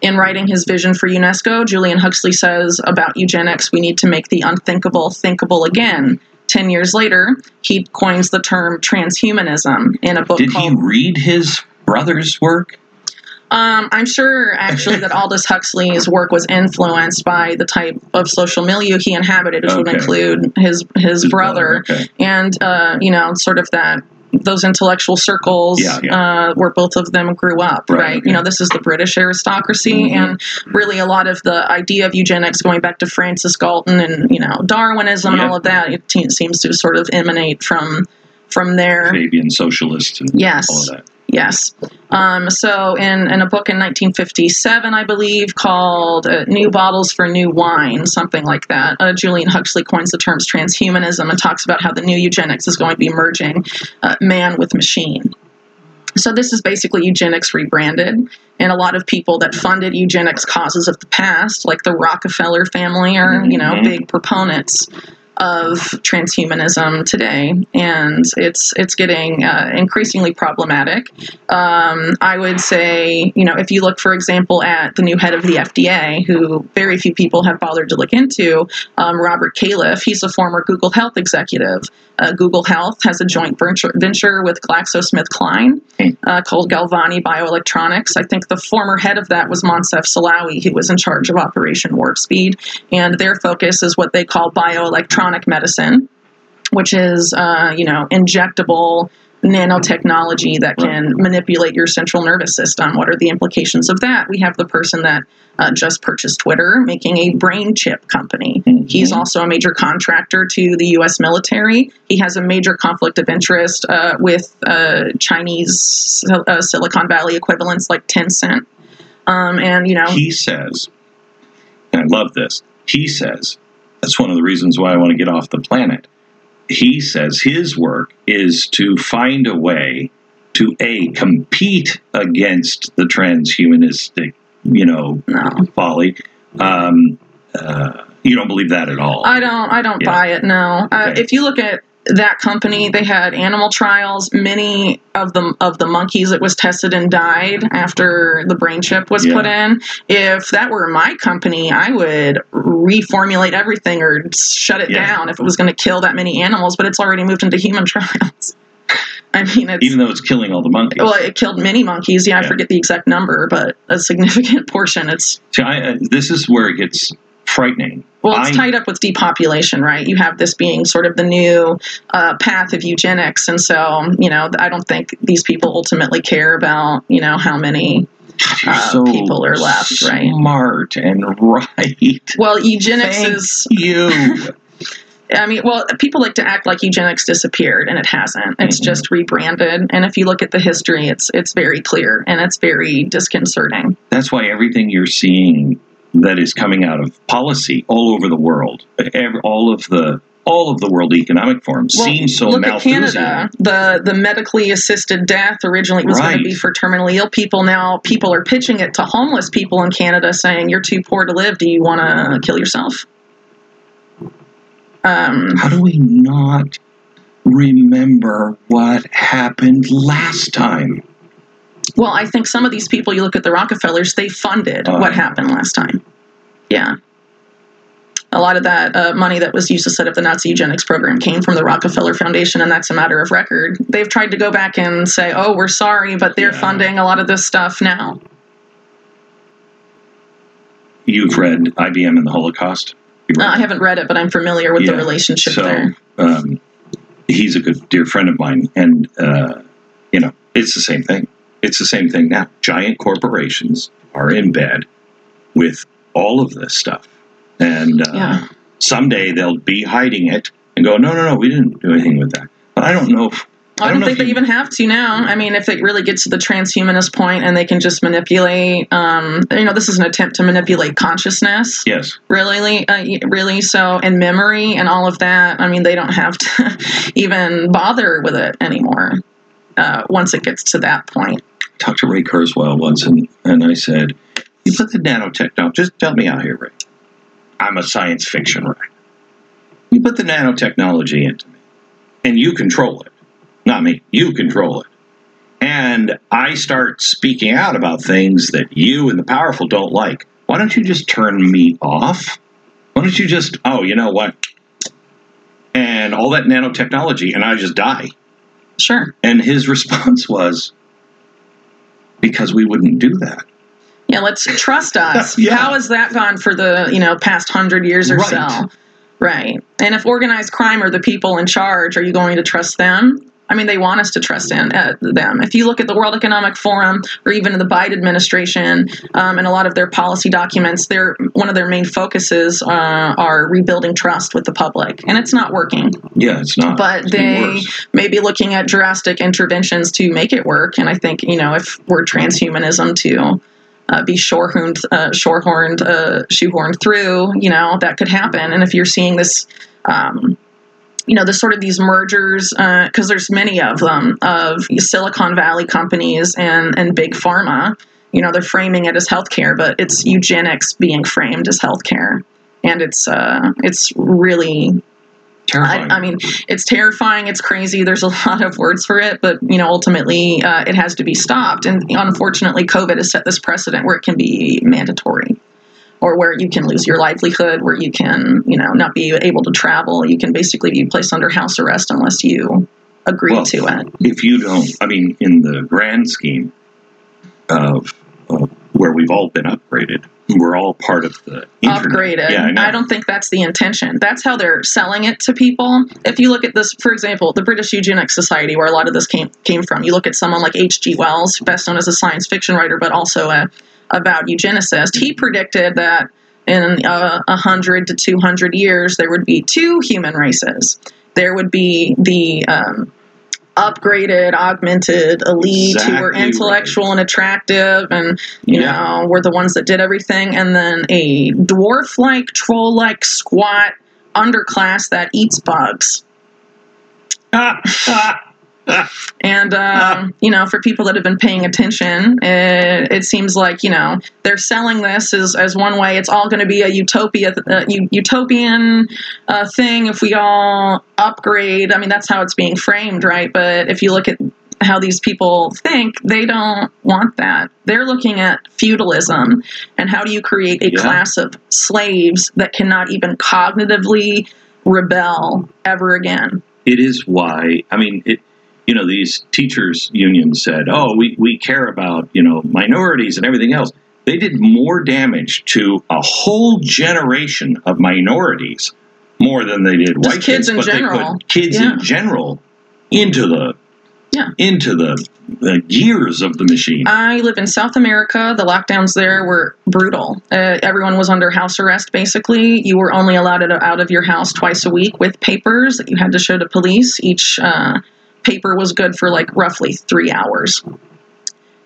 [0.00, 4.28] In writing his vision for UNESCO, Julian Huxley says about eugenics, we need to make
[4.28, 6.18] the unthinkable thinkable again.
[6.50, 10.48] Ten years later, he coins the term transhumanism in a book called.
[10.48, 12.76] Did he read his brother's work?
[13.52, 18.64] um, I'm sure actually that Aldous Huxley's work was influenced by the type of social
[18.64, 22.06] milieu he inhabited, which would include his his brother Okay.
[22.20, 24.00] and uh, you know sort of that
[24.32, 28.16] those intellectual circles Yeah, Uh, where both of them grew up, Right, right?
[28.18, 28.22] okay.
[28.28, 30.16] You know, this is the British aristocracy, Mhm.
[30.16, 34.30] and really a lot of the idea of eugenics going back to Francis Galton and
[34.30, 35.92] you know Darwinism and all of that.
[35.92, 36.02] It
[36.32, 38.04] seems to sort of emanate from
[38.48, 39.10] from there.
[39.12, 40.66] Fabian socialist and Yes.
[40.70, 41.09] all of that.
[41.32, 41.74] Yes.
[42.10, 47.28] Um, so, in, in a book in 1957, I believe, called uh, New Bottles for
[47.28, 51.82] New Wine, something like that, uh, Julian Huxley coins the terms transhumanism and talks about
[51.82, 53.64] how the new eugenics is going to be merging
[54.02, 55.32] uh, man with machine.
[56.16, 58.28] So, this is basically eugenics rebranded.
[58.58, 62.66] And a lot of people that funded eugenics causes of the past, like the Rockefeller
[62.66, 63.84] family, are, you know, Mhm.
[63.84, 64.86] big proponents
[65.40, 71.08] of transhumanism today, and it's it's getting uh, increasingly problematic.
[71.48, 75.32] Um, I would say, you know, if you look, for example, at the new head
[75.32, 78.68] of the FDA, who very few people have bothered to look into,
[78.98, 81.84] um, Robert Califf, he's a former Google Health executive.
[82.18, 85.80] Uh, Google Health has a joint venture, with GlaxoSmithKline
[86.26, 88.16] uh, called Galvani Bioelectronics.
[88.16, 91.36] I think the former head of that was Moncef Slaoui, who was in charge of
[91.36, 92.58] Operation Warp Speed,
[92.92, 94.50] and their focus is what they call
[95.46, 96.08] medicine,
[96.70, 99.10] which is, uh, you know, injectable
[99.42, 102.96] nanotechnology that can manipulate your central nervous system.
[102.96, 104.28] What are the implications of that?
[104.28, 105.22] We have the person that
[105.58, 108.62] uh, just purchased Twitter, making a brain chip company.
[108.86, 111.20] He's also a major contractor to the U.S.
[111.20, 111.90] military.
[112.08, 117.88] He has a major conflict of interest uh, with uh, Chinese uh, Silicon Valley equivalents
[117.88, 118.66] like Tencent.
[119.26, 120.88] Um, and you know, He says,
[121.92, 123.58] and I love this, he says,
[124.00, 126.06] that's one of the reasons why I want to get off the planet.
[126.68, 130.10] He says his work is to find a way
[130.54, 134.34] to A, compete against the transhumanistic,
[134.64, 136.16] you know, no, folly.
[136.58, 137.18] Um,
[137.54, 139.24] uh, you don't believe that at all.
[139.24, 139.70] I don't.
[139.70, 140.10] I don't Yeah.
[140.10, 140.44] buy it.
[140.44, 140.88] No.
[140.90, 144.30] Uh, If you look at that company, they had animal trials.
[144.32, 149.10] Many of the of the monkeys that was tested and died after the brain chip
[149.10, 149.34] was Yeah.
[149.34, 149.80] put in.
[150.08, 155.06] If that were my company, I would reformulate everything or shut it Yeah.
[155.06, 156.74] down if it was going to kill that many animals.
[156.76, 158.56] But it's already moved into human trials.
[159.32, 161.02] I mean, it's Even though it's killing all the monkeys.
[161.02, 162.26] well, it killed many monkeys.
[162.26, 165.08] Yeah, I forget the exact number, but a significant portion.
[165.08, 167.12] It's See, I, uh, this is where it gets
[167.46, 168.02] frightening.
[168.22, 170.06] Well, it's tied up with depopulation, right?
[170.06, 171.78] You have this being sort of the new
[172.10, 176.54] uh, path of eugenics, and so you know, I don't think these people ultimately care
[176.54, 178.06] about you know how many
[178.66, 180.30] uh, so people are left, right?
[180.34, 182.30] Smart and right.
[182.38, 183.66] Well, eugenics Thank is.
[183.70, 184.10] you.
[185.32, 188.56] I mean, well, people like to act like eugenics disappeared, and it hasn't.
[188.58, 188.84] It's Mhm.
[188.84, 189.86] just rebranded.
[189.90, 193.96] And if you look at the history, it's it's very clear and it's very disconcerting.
[194.10, 195.78] That's why everything you're seeing
[196.14, 198.84] that is coming out of policy all over the world,
[199.42, 203.50] all of the all of the World Economic Forum Well, seems so look at Canada.
[203.58, 207.62] The the medically assisted death originally was going to be for terminally ill people.
[207.62, 211.32] Now people are pitching it to homeless people in Canada, saying you're too poor to
[211.32, 211.58] live.
[211.58, 213.06] Do you want to kill yourself?
[215.02, 216.78] Um, How do we not
[217.44, 221.02] remember what happened last time?
[221.96, 224.98] Well, I think some of these people, you look at the Rockefellers, they funded Uh.
[224.98, 226.04] what happened last time.
[226.68, 226.96] Yeah.
[228.32, 230.84] A lot of that uh, money that was used to set up the Nazi eugenics
[230.84, 233.76] program came from the Rockefeller Foundation, and that's a matter of record.
[233.88, 236.60] They've tried to go back and say, oh, we're sorry, but they're Yeah.
[236.60, 238.20] funding a lot of this stuff now.
[241.06, 242.94] You've read IBM and the Holocaust.
[243.36, 245.96] Uh, I haven't read it, but I'm familiar with the relationship so there.
[246.18, 246.60] um,
[247.26, 249.62] he's a good dear friend of mine and uh,
[250.12, 251.28] you know it's the same thing
[251.62, 254.84] it's the same thing now giant corporations are in bed
[255.54, 255.84] with
[256.14, 257.06] all of this stuff
[257.58, 258.46] and uh, Yeah.
[258.78, 262.32] someday they'll be hiding it and go no no no we didn't do anything with
[262.32, 263.46] that but i don't know if
[263.82, 265.14] I don't, know think if they you- even have to now.
[265.24, 268.92] I mean, if it really gets to the transhumanist point and they can just manipulate,
[268.92, 271.82] um, you know, this is an attempt to manipulate consciousness.
[271.86, 276.12] yes really uh, really so and memory and all of that i mean they don't
[276.12, 276.76] have to
[277.14, 279.12] even bother with it anymore
[279.78, 281.40] uh, once it gets to that point
[281.80, 284.14] talked to ray kurzweil once and, and i said
[284.64, 286.70] you put the nanotechnology just tell me out here ray.
[287.60, 288.88] I'm a science fiction writer.
[289.90, 291.58] You put the nanotechnology into me
[292.24, 293.12] and you control it.
[293.66, 294.86] Not me you control it.
[295.60, 300.26] And i start speaking out about things that you and the powerful don't like.
[300.46, 302.38] Why don't you just turn me off?
[302.94, 304.34] Why don't you just oh you know what?
[305.74, 308.08] And all that nanotechnology and i just die.
[308.78, 309.14] Sure.
[309.22, 310.72] And his response was
[312.20, 313.44] because we wouldn't do that.
[314.08, 315.38] Yeah let's trust us.
[315.38, 315.56] Yeah.
[315.56, 318.50] how has that gone for the you know past hundred years or Right.
[318.50, 318.68] so?
[319.18, 319.62] Right.
[319.80, 323.18] And if organized crime are the people in charge are you going to trust them
[323.50, 325.42] I mean, they want us to trust in uh, them.
[325.42, 329.46] If you look at the World Economic Forum or even the Biden administration um, and
[329.46, 332.68] a lot of their policy documents, their one of their main focuses uh,
[333.18, 335.92] are rebuilding trust with the public, and it's not working.
[336.14, 337.60] yeah it's not But It's they
[337.92, 340.78] may be looking at drastic interventions to make it work.
[340.78, 343.40] And I think you know if we're transhumanism to
[343.88, 348.52] uh, be shorehorned, uh, shorehorned, uh, shoehorned through, you know that could happen.
[348.52, 349.46] And if you're seeing this.
[349.86, 350.38] Um,
[351.10, 355.66] you know, the sort of these mergers, because there's many of them, of Silicon Valley
[355.66, 357.76] companies and, and big pharma.
[358.12, 362.22] You know, they're framing it as healthcare, but it's eugenics being framed as healthcare,
[362.62, 364.84] and it's uh, it's really
[365.52, 367.26] I, terrifying I mean, it's terrifying.
[367.26, 367.82] It's crazy.
[367.82, 371.02] There's a lot of words for it, but you know, ultimately, uh, it has to
[371.02, 371.66] be stopped.
[371.66, 375.40] And unfortunately, COVID has set this precedent where it can be mandatory,
[376.00, 379.42] or where you can lose your livelihood, where you can, you know, not be able
[379.42, 380.04] to travel.
[380.06, 382.66] You can basically be placed under house arrest unless you
[383.06, 383.88] agree Well, to it.
[384.00, 386.52] if you don't, I mean, in the grand scheme
[387.48, 387.92] of,
[388.28, 390.04] of where we've all been upgraded,
[390.36, 391.84] we're all part of the internet.
[391.90, 392.30] upgraded.
[392.30, 392.68] Yeah, I.
[392.68, 393.98] I don't think that's the intention.
[394.00, 395.84] That's how they're selling it to people.
[396.04, 398.94] If you look at this, for example, the British Eugenics Society, where a lot of
[398.94, 400.94] this came came from, you look at someone like H.G.
[400.94, 403.48] Wells, best known as a science fiction writer, but also a
[403.90, 404.96] about eugenicist.
[404.96, 406.10] He predicted that
[406.46, 410.78] in uh, 100 to 200 years, there would be two human races.
[411.14, 412.92] There would be the um,
[413.56, 418.72] upgraded, augmented elite who were Exactly intellectual and attractive and you Yeah.
[418.72, 423.74] know, were the ones that did everything, and then a dwarf like, troll like, squat
[424.14, 426.04] underclass that eats bugs.
[427.32, 428.29] Ah, ah.
[429.20, 433.62] And, um, you know, for people that have been paying attention, it, it seems like,
[433.62, 435.96] you know, they're selling this as, as one way.
[435.98, 438.88] It's all going to be a utopia, uh, utopian
[439.28, 441.72] uh, thing if we all upgrade.
[441.72, 443.32] I mean, that's how it's being framed, right?
[443.32, 444.18] But if you look at
[444.62, 447.50] how these people think, they don't want that.
[447.64, 449.42] They're looking at feudalism
[449.78, 450.80] and how do you create a Yeah.
[450.82, 454.28] class of slaves that cannot even cognitively
[454.66, 456.42] rebel ever again.
[456.66, 458.20] it is why i mean it
[458.70, 463.26] you know these teachers unions said oh we, we care about you know minorities and
[463.26, 463.72] everything else
[464.04, 468.72] they did more damage to a whole generation of minorities
[469.18, 471.72] more than they did Just white kids in but they put kids Yeah.
[471.72, 472.40] in general
[472.92, 473.54] into the
[474.12, 474.28] Yeah.
[474.38, 474.92] into the,
[475.40, 476.84] the gears of the machine.
[476.88, 478.34] I live in South America.
[478.36, 480.22] The lockdowns there were brutal.
[480.32, 482.66] Uh, everyone was under house arrest, basically.
[482.66, 485.96] You were only allowed out of your house twice a week with papers that you
[485.96, 486.98] had to show to police.
[487.00, 487.78] Each uh,
[488.22, 490.62] paper was good for like roughly three hours.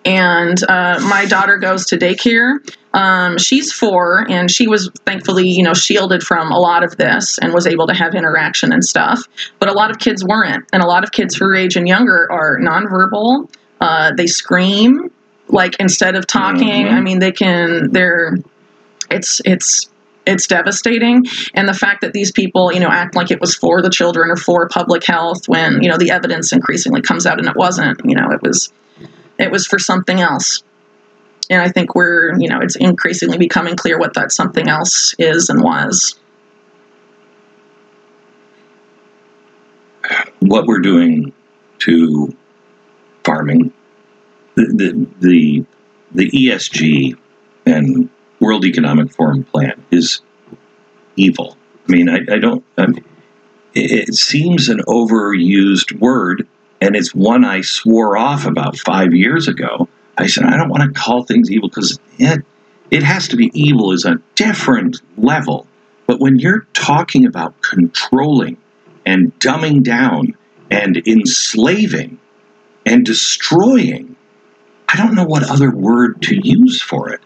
[0.05, 2.59] And uh, my daughter goes to daycare.
[2.93, 7.39] Um, she's four, and she was thankfully, you know, shielded from a lot of this
[7.39, 9.23] and was able to have interaction and stuff.
[9.59, 12.31] But a lot of kids weren't, and a lot of kids her age and younger
[12.31, 13.49] are nonverbal.
[13.81, 15.11] Uh, they scream,
[15.49, 16.85] like instead of talking.
[16.85, 16.93] Mhm.
[16.93, 17.91] I mean, they can.
[17.91, 18.37] They're.
[19.09, 19.89] It's it's
[20.25, 21.25] it's devastating.
[21.53, 24.29] And the fact that these people you know act like it was for the children
[24.29, 28.01] or for public health when you know the evidence increasingly comes out and it wasn't
[28.03, 28.71] you know it was
[29.37, 30.63] it was for something else.
[31.49, 35.49] And i think we're you know it's increasingly becoming clear what that something else is
[35.49, 36.19] and was.
[40.39, 41.33] What we're doing
[41.79, 42.35] to
[43.23, 43.73] farming,
[44.55, 45.65] the the the,
[46.11, 47.17] the ESG
[47.65, 48.09] and
[48.39, 50.21] World Economic Forum plan is
[51.15, 51.57] evil.
[51.87, 52.63] I mean, I, I don't.
[52.77, 53.05] I mean,
[53.73, 56.47] it, it seems an overused word,
[56.81, 59.87] and it's one I swore off about five years ago.
[60.17, 62.45] I said I don't want to call things evil because it
[62.91, 65.67] it has to be evil is a different level.
[66.07, 68.57] But when you're talking about controlling
[69.05, 70.35] and dumbing down
[70.69, 72.19] and enslaving
[72.85, 74.15] and destroying.
[74.87, 77.21] I don't know what other word to use for it.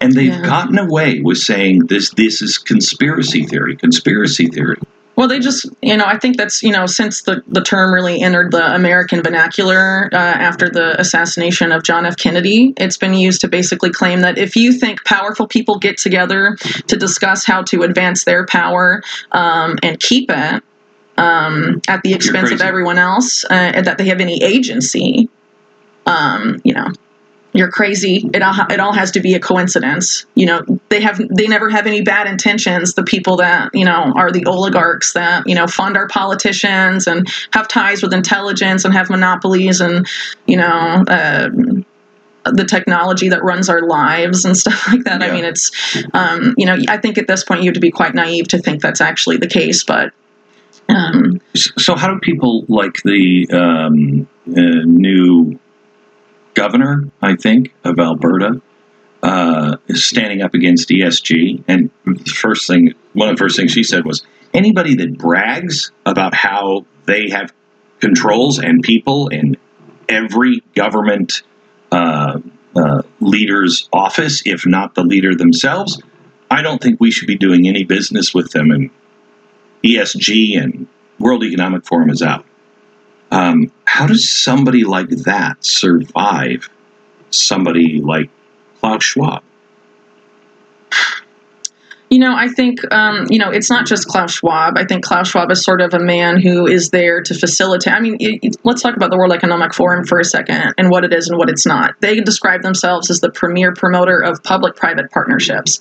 [0.00, 0.42] And they've Yeah.
[0.42, 4.76] gotten away with saying this this is conspiracy theory, conspiracy theory.
[5.16, 8.20] Well, they just, you know, I think that's, you know, since the, the term really
[8.20, 12.18] entered the American vernacular uh, after the assassination of John F.
[12.18, 16.58] Kennedy, it's been used to basically claim that if you think powerful people get together
[16.88, 20.62] to discuss how to advance their power um, and keep it
[21.16, 25.30] um, at the expense of everyone else, uh, and that they have any agency,
[26.04, 26.92] um, you know,
[27.56, 28.28] you're crazy.
[28.34, 30.26] It all it all has to be a coincidence.
[30.34, 32.94] You know, they have they never have any bad intentions.
[32.94, 37.28] The people that you know are the oligarchs that you know fund our politicians and
[37.52, 40.06] have ties with intelligence and have monopolies and
[40.46, 41.04] you know.
[41.08, 41.84] um
[42.52, 45.20] the technology that runs our lives and stuff like that.
[45.20, 45.72] I mean, it's,
[46.14, 48.58] um, you know, I think at this point you have to be quite naive to
[48.58, 50.12] think that's actually the case, but,
[50.88, 55.58] um, So how do people like the um, uh, new
[56.56, 58.60] governor, I think, of Alberta,
[59.22, 61.62] uh, is standing up against ESG?
[61.68, 65.92] And the first thing, one of the first things she said was, anybody that brags
[66.04, 67.52] about how they have
[68.00, 69.56] controls and people in
[70.08, 71.42] every government
[71.92, 72.40] uh,
[72.74, 76.02] uh, leader's office, if not the leader themselves,
[76.50, 78.70] I don't think we should be doing any business with them.
[78.70, 78.90] And
[79.84, 80.86] ESG and
[81.18, 82.44] World Economic Forum is out.
[83.30, 86.68] Um, how does somebody like that survive
[87.30, 88.30] somebody like
[88.80, 89.42] Klaus Schwab?
[92.08, 94.78] You know, I think um, you know it's not just Klaus Schwab.
[94.78, 97.92] I think Klaus Schwab is sort of a man who is there to facilitate.
[97.92, 100.88] I mean, it, it- let's talk about the World Economic Forum for a second and
[100.88, 102.00] what it is and what it's not.
[102.00, 105.80] They describe themselves as the premier promoter of public-private partnerships.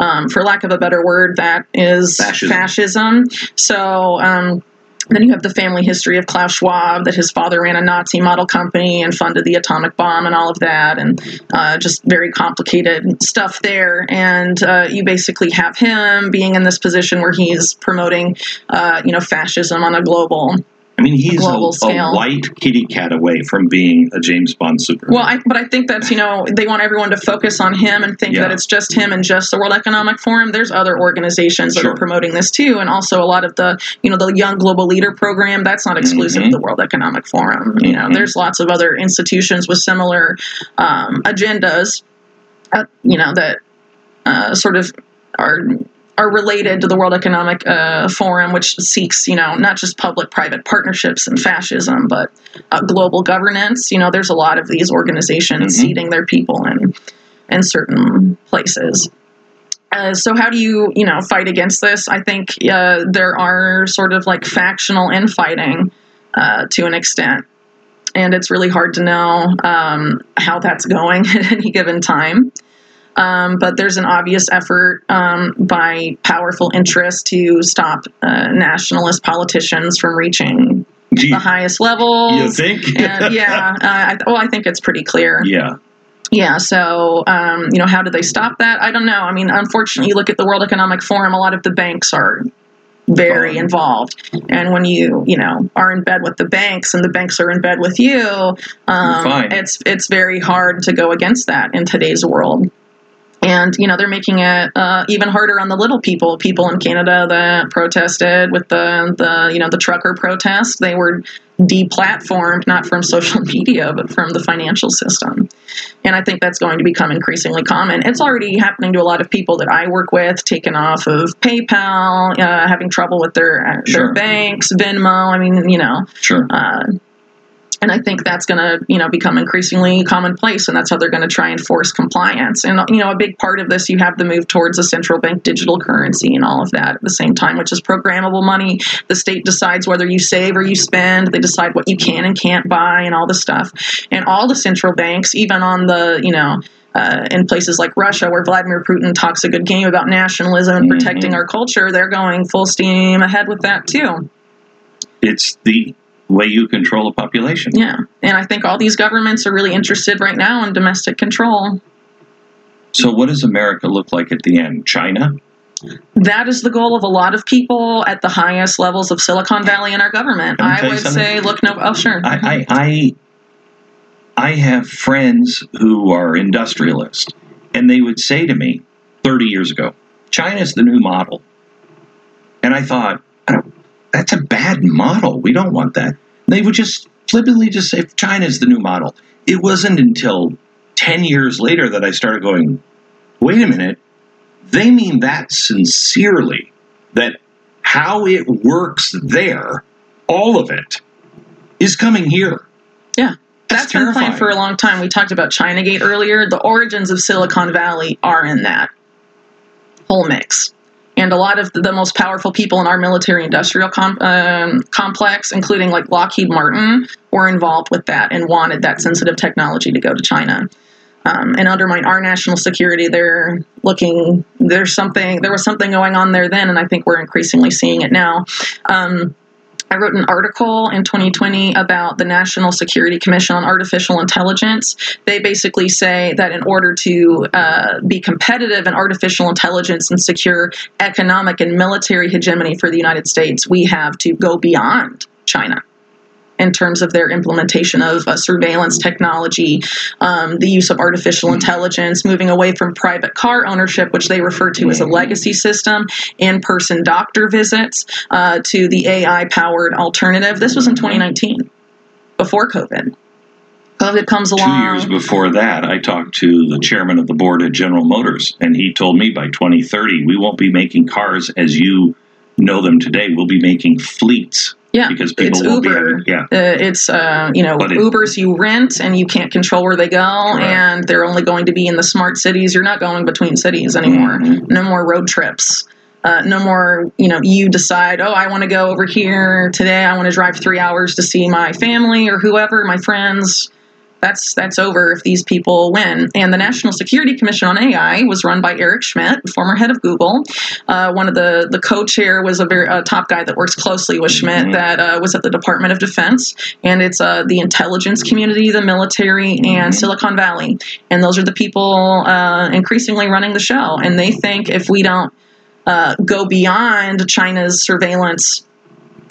[0.00, 2.48] Um, for lack of a better word, that is Fascism.
[2.48, 3.24] fascism.
[3.56, 4.18] So.
[4.20, 4.62] Um,
[5.08, 8.20] then you have the family history of Klaus Schwab, that his father ran a Nazi
[8.20, 11.20] model company and funded the atomic bomb and all of that, and
[11.52, 14.06] uh, just very complicated stuff there.
[14.08, 18.36] And uh, you basically have him being in this position where he's promoting,
[18.68, 20.56] uh, you know, fascism on a global.
[20.98, 25.14] I mean, he's a, a white kitty cat away from being a James Bond Superman.
[25.14, 28.02] Well, I, but I think that's you know they want everyone to focus on him
[28.02, 28.42] and think Yeah.
[28.42, 30.52] that it's just him and just the World Economic Forum.
[30.52, 34.10] There's other organizations that are promoting this too, and also a lot of the you
[34.10, 35.64] know the Young Global Leader program.
[35.64, 36.46] That's not exclusive Mhm.
[36.46, 37.76] to the World Economic Forum.
[37.82, 38.14] You know, Mhm.
[38.14, 40.36] there's lots of other institutions with similar
[40.78, 42.02] um, agendas.
[42.72, 43.58] Uh, you know that
[44.24, 44.90] uh, sort of
[45.38, 45.60] are
[46.18, 50.64] are related to the World Economic uh, Forum, which seeks, you know, not just public-private
[50.64, 52.30] partnerships and fascism, but
[52.72, 53.92] uh, global governance.
[53.92, 55.80] You know, there's a lot of these organizations Mhm.
[55.80, 56.94] seating their people in
[57.48, 59.08] in certain places.
[59.92, 62.08] Uh, so how do you, you know, fight against this?
[62.08, 65.92] I think uh, there are sort of like factional infighting
[66.34, 67.44] uh, to an extent,
[68.14, 72.52] and it's really hard to know um, how that's going at any given time.
[73.16, 79.98] Um, but there's an obvious effort um, by powerful interests to stop uh, nationalist politicians
[79.98, 82.32] from reaching you, the highest level.
[82.32, 82.84] you think?
[82.98, 85.42] and yeah, uh, I, well, I think it's pretty clear.
[85.44, 85.76] yeah.
[86.32, 86.58] Yeah.
[86.58, 88.82] So, um, you know, how do they stop that?
[88.82, 89.20] I don't know.
[89.20, 91.32] I mean, unfortunately, you look at the World Economic Forum.
[91.32, 92.42] A lot of the banks are
[93.08, 94.28] very involved.
[94.48, 97.50] And when you, you know, are in bed with the banks and the banks are
[97.50, 98.56] in bed with you,
[98.88, 102.70] um, it's it's very hard to go against that in today's world.
[103.46, 106.36] And you know they're making it uh, even harder on the little people.
[106.38, 111.22] People in Canada that protested with the the you know the trucker protest, they were
[111.58, 115.48] deplatformed not from social media but from the financial system.
[116.04, 118.02] And I think that's going to become increasingly common.
[118.04, 121.30] It's already happening to a lot of people that I work with, taken off of
[121.40, 124.06] PayPal, uh, having trouble with their uh, Sure.
[124.06, 125.34] their banks, Venmo.
[125.34, 126.46] I mean, you know, Sure.
[127.82, 131.10] And I think that's going to, you know, become increasingly commonplace, and that's how they're
[131.10, 132.64] going to try and force compliance.
[132.64, 135.20] And you know, a big part of this, you have the move towards a central
[135.20, 138.80] bank digital currency and all of that at the same time, which is programmable money.
[139.08, 141.28] The state decides whether you save or you spend.
[141.28, 143.72] They decide what you can and can't buy, and all this stuff.
[144.10, 146.60] And all the central banks, even on the, you know.
[146.94, 150.88] Uh, in places like Russia, where Vladimir Putin talks a good game about nationalism and
[150.88, 151.34] protecting Mhm.
[151.34, 154.30] our culture, they're going full steam ahead with that too.
[155.20, 155.94] it's the
[156.28, 157.72] way you control a population.
[157.74, 157.96] Yeah.
[158.22, 161.80] And I think all these governments are really interested right now in domestic control.
[162.92, 164.86] So, what does America look like at the end?
[164.86, 165.32] China?
[166.14, 169.64] That is the goal of a lot of people at the highest levels of Silicon
[169.64, 170.60] Valley in our government.
[170.60, 171.22] I I tell you would something?
[171.22, 172.22] say, look, no, oh, sure.
[172.24, 173.14] I, I, I,
[174.38, 177.30] I have friends who are industrialists,
[177.74, 178.80] and they would say to me
[179.22, 179.94] 30 years ago,
[180.30, 181.42] China's the new model.
[182.62, 183.22] And I thought,
[184.16, 185.40] that's a bad model.
[185.40, 186.16] We don't want that.
[186.46, 189.14] They would just flippantly just say, China's the new model.
[189.46, 190.52] It wasn't until
[190.94, 192.82] 10 years later that I started going,
[193.40, 193.98] wait a minute,
[194.64, 196.72] they mean that sincerely,
[197.12, 197.36] that
[197.82, 199.84] how it works there,
[200.26, 201.02] all of it,
[201.78, 202.66] is coming here.
[203.18, 203.34] Yeah.
[203.68, 205.00] That's That's been for a long time.
[205.00, 206.48] We talked about Chinagate earlier.
[206.48, 208.90] The origins of Silicon Valley are in that
[210.08, 210.72] whole mix.
[211.16, 215.50] And a lot of the, most powerful people in our military industrial com- um, complex,
[215.50, 220.12] including like Lockheed Martin, were involved with that and wanted that sensitive technology to go
[220.12, 220.68] to China.
[221.24, 223.08] Um, and undermine our national security.
[223.08, 224.44] They're looking.
[224.60, 225.42] There's something.
[225.42, 228.44] There was something going on there then, and I think we're increasingly seeing it now.
[228.88, 229.34] Um,
[229.90, 234.96] I wrote an article in 2020 about the National Security Commission on Artificial Intelligence.
[235.26, 240.72] They basically say that in order to uh, be competitive in artificial intelligence and secure
[241.00, 245.82] economic and military hegemony for the United States, we have to go beyond China
[246.58, 249.82] in terms of their implementation of uh, surveillance technology,
[250.20, 254.70] um, the use of artificial intelligence, moving away from private car ownership, which they refer
[254.70, 256.06] to as a legacy system,
[256.38, 260.58] in person doctor visits, uh, to the AI powered alternative.
[260.60, 261.70] This was in 2019,
[262.36, 263.14] before COVID.
[263.98, 264.68] COVID comes along.
[264.68, 268.56] Two years before that, I talked to the chairman of the board at General Motors,
[268.60, 272.14] and he told me by 2030, we won't be making cars as you
[272.58, 273.28] know them today.
[273.30, 275.88] We'll be making fleets yeah, because people it's Uber.
[275.94, 276.42] having, yeah.
[276.44, 280.08] Uh, it's uh, you know it- Ubers you rent and you can't control where they
[280.08, 280.64] go, Correct.
[280.64, 282.74] and they're only going to be in the smart cities.
[282.74, 284.38] You're not going between cities anymore.
[284.38, 284.68] Mhm.
[284.68, 285.84] No more road trips.
[286.24, 290.02] Uh, no more, you know, you decide, oh, I want to go over here today.
[290.04, 293.70] I want to drive three hours to see my family or whoever, my friends.
[294.26, 296.28] That's that's over if these people win.
[296.34, 300.02] And the National Security Commission on AI was run by Eric Schmidt, former head of
[300.02, 300.42] Google.
[300.88, 304.18] Uh, one of the the co-chair was a very a top guy that works closely
[304.18, 304.72] with Schmidt Mhm.
[304.72, 308.82] that uh, was at the Department of Defense, and it's uh, the intelligence community, the
[308.82, 309.94] military, and Mhm.
[309.94, 310.76] Silicon Valley,
[311.08, 313.96] and those are the people uh, increasingly running the show.
[314.02, 315.32] And they think if we don't
[315.86, 318.64] uh, go beyond China's surveillance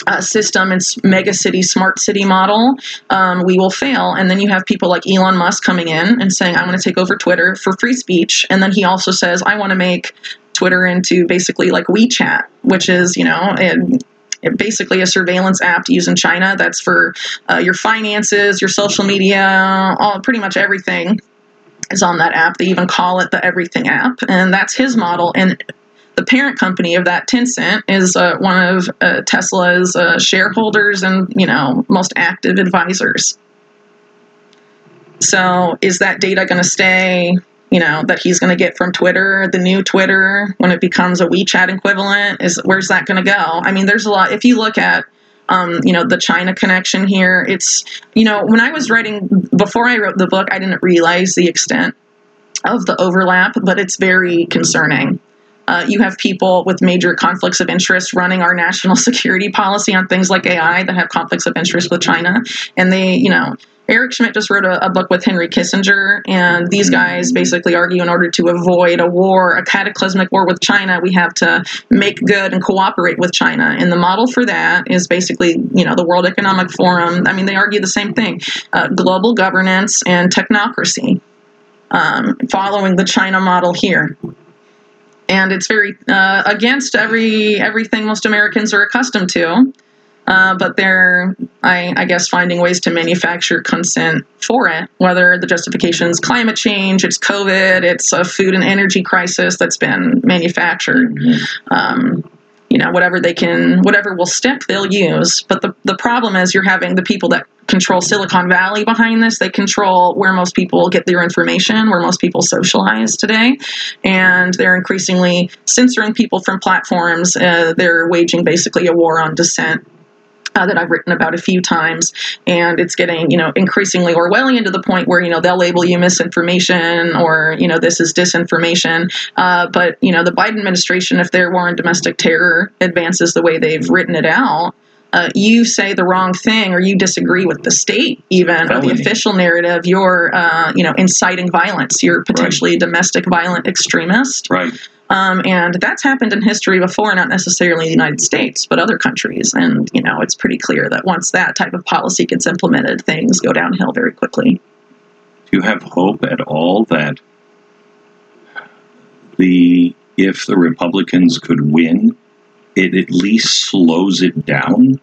[0.07, 2.75] uh, system and mega city, smart city model,
[3.09, 4.13] um, we will fail.
[4.13, 6.83] And then you have people like Elon Musk coming in and saying, I want to
[6.83, 8.45] take over Twitter for free speech.
[8.49, 10.13] And then he also says, I want to make
[10.53, 14.05] Twitter into basically like WeChat, which is, you know, it,
[14.41, 17.13] it basically a surveillance app to use in China that's for
[17.49, 21.19] uh, your finances, your social media, all pretty much everything
[21.91, 22.57] is on that app.
[22.57, 25.33] They even call it the Everything app, and that's his model.
[25.35, 25.61] And
[26.15, 31.31] the parent company of that, Tencent, is uh, one of uh, Tesla's uh, shareholders and
[31.35, 33.37] you know most active advisors.
[35.19, 37.37] So, is that data going to stay?
[37.71, 41.19] You know that he's going to get from Twitter, the new Twitter, when it becomes
[41.19, 42.41] a WeChat equivalent.
[42.41, 43.35] Is where's that going to go?
[43.37, 44.31] I mean, there's a lot.
[44.31, 45.05] If you look at
[45.49, 47.45] um, you know the China connection here.
[47.47, 51.35] It's you know when I was writing before I wrote the book, I didn't realize
[51.35, 51.95] the extent
[52.63, 55.19] of the overlap, but it's very concerning.
[55.67, 60.07] Uh, you have people with major conflicts of interest running our national security policy on
[60.07, 62.41] things like AI that have conflicts of interest with China,
[62.77, 63.55] and they, you know,
[63.87, 68.01] Eric Schmidt just wrote a, a book with Henry Kissinger, and these guys basically argue
[68.01, 72.19] in order to avoid a war, a cataclysmic war with China, we have to make
[72.21, 73.75] good and cooperate with China.
[73.77, 77.23] And the model for that is basically, you know, the World Economic Forum.
[77.27, 78.41] I mean, they argue the same thing:
[78.73, 81.21] uh, global governance and technocracy,
[81.91, 84.17] um, following the China model here
[85.27, 89.73] and it's very uh, against every everything most Americans are accustomed to.
[90.27, 94.89] Uh, but they're, I, I, guess, finding ways to manufacture consent for it.
[94.97, 99.77] Whether the justification is climate change, it's COVID, it's a food and energy crisis that's
[99.77, 101.15] been manufactured.
[101.15, 101.73] Mm-hmm.
[101.73, 102.29] Um,
[102.71, 105.43] you know, whatever they can, whatever will stick, they'll use.
[105.43, 109.39] But the the problem is, you're having the people that control Silicon Valley behind this.
[109.39, 113.57] They control where most people get their information, where most people socialize today,
[114.03, 117.35] and they're increasingly censoring people from platforms.
[117.35, 119.85] Uh, they're waging basically a war on dissent.
[120.57, 122.13] Uh, that I've written about a few times,
[122.47, 125.83] and it's getting you know increasingly Orwellian to the point where you know they'll label
[125.83, 129.11] you misinformation or you know this is disinformation.
[129.35, 133.41] Uh, but you know the Biden administration, if their war on domestic terror advances the
[133.41, 134.73] way they've written it out,
[135.15, 138.91] uh, you say the wrong thing or you disagree with the state even or the
[138.91, 142.03] official narrative you're uh, you know inciting violence.
[142.03, 142.83] You're potentially right.
[142.83, 144.49] a domestic violent extremist.
[144.49, 144.73] Right.
[145.09, 149.53] Um, and that's happened in history before not necessarily the united states but other countries.
[149.53, 153.39] And you know it's pretty clear that once that type of policy gets implemented things
[153.39, 154.59] go downhill very quickly.
[155.45, 157.21] Do you have hope at all that
[159.37, 162.17] the if the republicans could win
[162.75, 164.99] it at least slows it down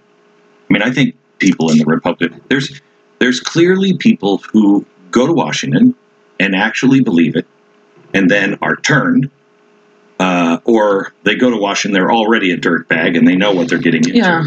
[0.72, 2.80] I mean, I think people in the Republic there's
[3.18, 5.94] there's clearly people who go to Washington
[6.40, 7.46] and actually believe it,
[8.14, 9.30] and then are turned,
[10.18, 13.68] uh, or they go to Washington, they're already a dirt bag and they know what
[13.68, 14.16] they're getting into.
[14.16, 14.44] Yeah.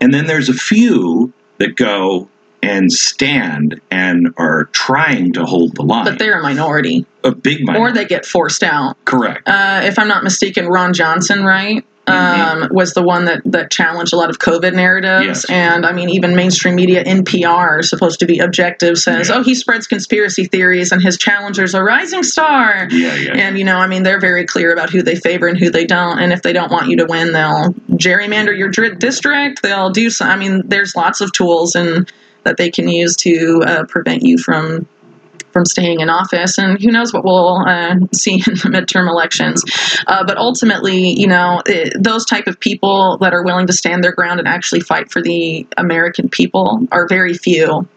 [0.00, 2.28] And then there's a few that go
[2.60, 6.04] and stand and are trying to hold the line.
[6.04, 7.06] But they're a minority.
[7.22, 7.92] A big minority.
[7.92, 8.96] Or they get forced out.
[9.04, 9.48] Correct.
[9.48, 11.84] Uh, if I'm not mistaken, Ron Johnson, right?
[12.08, 12.62] Mm-hmm.
[12.62, 15.26] um, was the one that that challenged a lot of COVID narratives.
[15.26, 15.50] Yes.
[15.50, 19.36] And I mean, even mainstream media, NPR, supposed to be objective, says, yeah.
[19.36, 23.36] "Oh, he spreads conspiracy theories, and his challenger's a rising star." Yeah, yeah.
[23.36, 25.86] And you know, I mean, they're very clear about who they favor and who they
[25.86, 26.18] don't.
[26.18, 29.62] And if they don't want you to win, they'll gerrymander your district.
[29.62, 30.28] They'll do some.
[30.28, 32.10] I mean, there's lots of tools and
[32.44, 34.86] that they can use to uh, prevent you from
[35.58, 36.56] from staying in office.
[36.56, 39.64] And who knows what we'll uh, see in the midterm elections.
[40.06, 44.04] Uh, but ultimately, you know, it, those type of people that are willing to stand
[44.04, 47.88] their ground and actually fight for the American people are very few.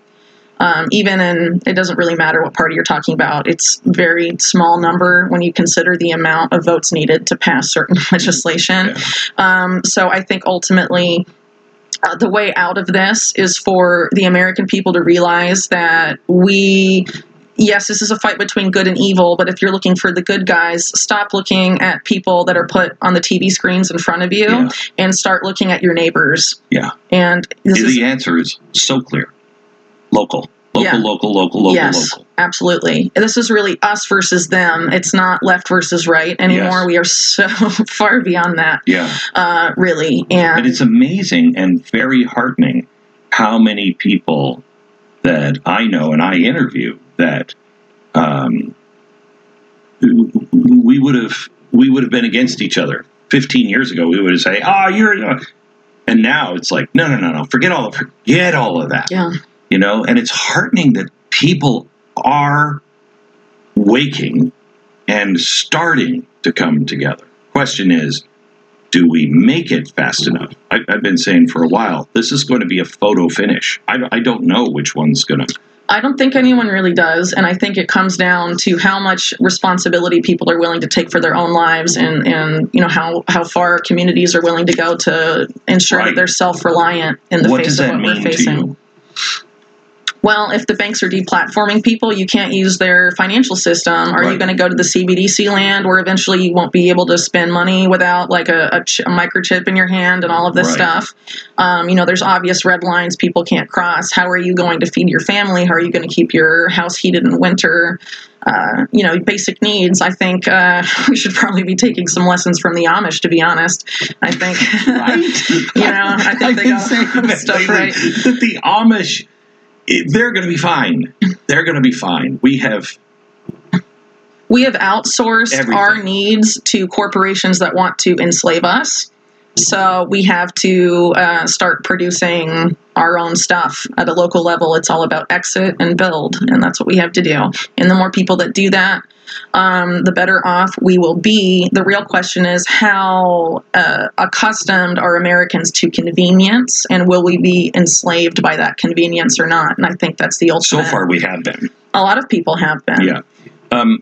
[0.57, 4.80] Um, even in it doesn't really matter what party you're talking about it's very small
[4.80, 9.64] number when you consider the amount of votes needed to pass certain legislation yeah.
[9.64, 11.26] um, so i think ultimately
[12.03, 17.05] uh, the way out of this is for the American people to realize that we
[17.55, 20.21] yes, this is a fight between good and evil, but if you're looking for the
[20.21, 24.23] good guys, stop looking at people that are put on the TV screens in front
[24.23, 24.69] of you yeah.
[24.97, 26.61] and start looking at your neighbors.
[26.69, 26.91] Yeah.
[27.11, 29.33] And the is, answer is so clear
[30.11, 30.49] local.
[30.73, 31.03] Local, yeah.
[31.03, 32.25] local, local, local, yes, local.
[32.37, 33.11] Absolutely.
[33.13, 34.89] This is really us versus them.
[34.93, 36.79] It's not left versus right anymore.
[36.79, 36.85] Yes.
[36.85, 37.49] We are so
[37.89, 38.79] far beyond that.
[38.87, 39.13] Yeah.
[39.35, 40.25] Uh, really.
[40.31, 42.87] And, and it's amazing and very heartening
[43.31, 44.63] how many people
[45.23, 47.53] that I know and I interview that
[48.14, 48.76] um,
[50.01, 54.07] we would have we would have been against each other 15 years ago.
[54.07, 55.39] We would have say, "Ah, oh, you're,"
[56.07, 59.07] and now it's like, no, no, no, no, forget all of forget all of that.
[59.09, 59.32] Yeah,
[59.70, 61.88] you know, and it's heartening that people
[62.18, 62.82] are
[63.76, 64.51] waking
[65.07, 67.26] and starting to come together.
[67.51, 68.24] Question is,
[68.91, 70.53] do we make it fast enough?
[70.70, 73.80] I, have been saying for a while, this is going to be a photo finish.
[73.88, 75.59] I, I don't know which one's going to
[75.89, 79.34] I don't think anyone really does, and I think it comes down to how much
[79.39, 83.23] responsibility people are willing to take for their own lives, and and you know how
[83.27, 86.05] how far communities are willing to go to ensure right.
[86.05, 88.77] that they're self reliant in the what face of what we're facing
[90.24, 93.93] well, if the banks are deplatforming people, you can't use their financial system.
[93.93, 94.32] Are right.
[94.32, 97.17] you going to go to the CBDC land where eventually you won't be able to
[97.17, 100.53] spend money without like a, a, ch- a microchip in your hand and all of
[100.53, 100.76] this right.
[100.76, 101.13] stuff?
[101.57, 104.11] Um, you know, there's obvious red lines people can't cross.
[104.11, 105.65] How are you going to feed your family?
[105.65, 107.99] How are you going to keep your house heated in winter?
[108.45, 110.01] Uh, you know, basic needs.
[110.01, 113.22] I think uh, we should probably be taking some lessons from the Amish.
[113.22, 113.88] To be honest,
[114.22, 115.76] I think, right.
[115.76, 116.82] you know, I think I've they got
[117.39, 117.93] stuff right.
[117.93, 119.28] That the Amish
[120.07, 121.13] they're going to be fine.
[121.47, 122.39] They're going to be fine.
[122.41, 122.97] We have
[124.49, 125.77] we have outsourced Everything.
[125.77, 129.09] our needs to corporations that want to enslave us.
[129.57, 134.75] So we have to uh, start producing our own stuff at a local level.
[134.75, 137.51] It's all about exit and build, and that's what we have to do.
[137.77, 139.03] And the more people that do that,
[139.53, 141.69] um, the better off we will be.
[141.71, 147.71] The real question is how uh, accustomed are Americans to convenience, and will we be
[147.75, 149.77] enslaved by that convenience or not?
[149.77, 150.85] And I think that's the ultimate.
[150.85, 151.69] So far, we have been.
[151.93, 153.01] a lot of people have been.
[153.03, 153.21] Yeah.
[153.71, 154.01] Um,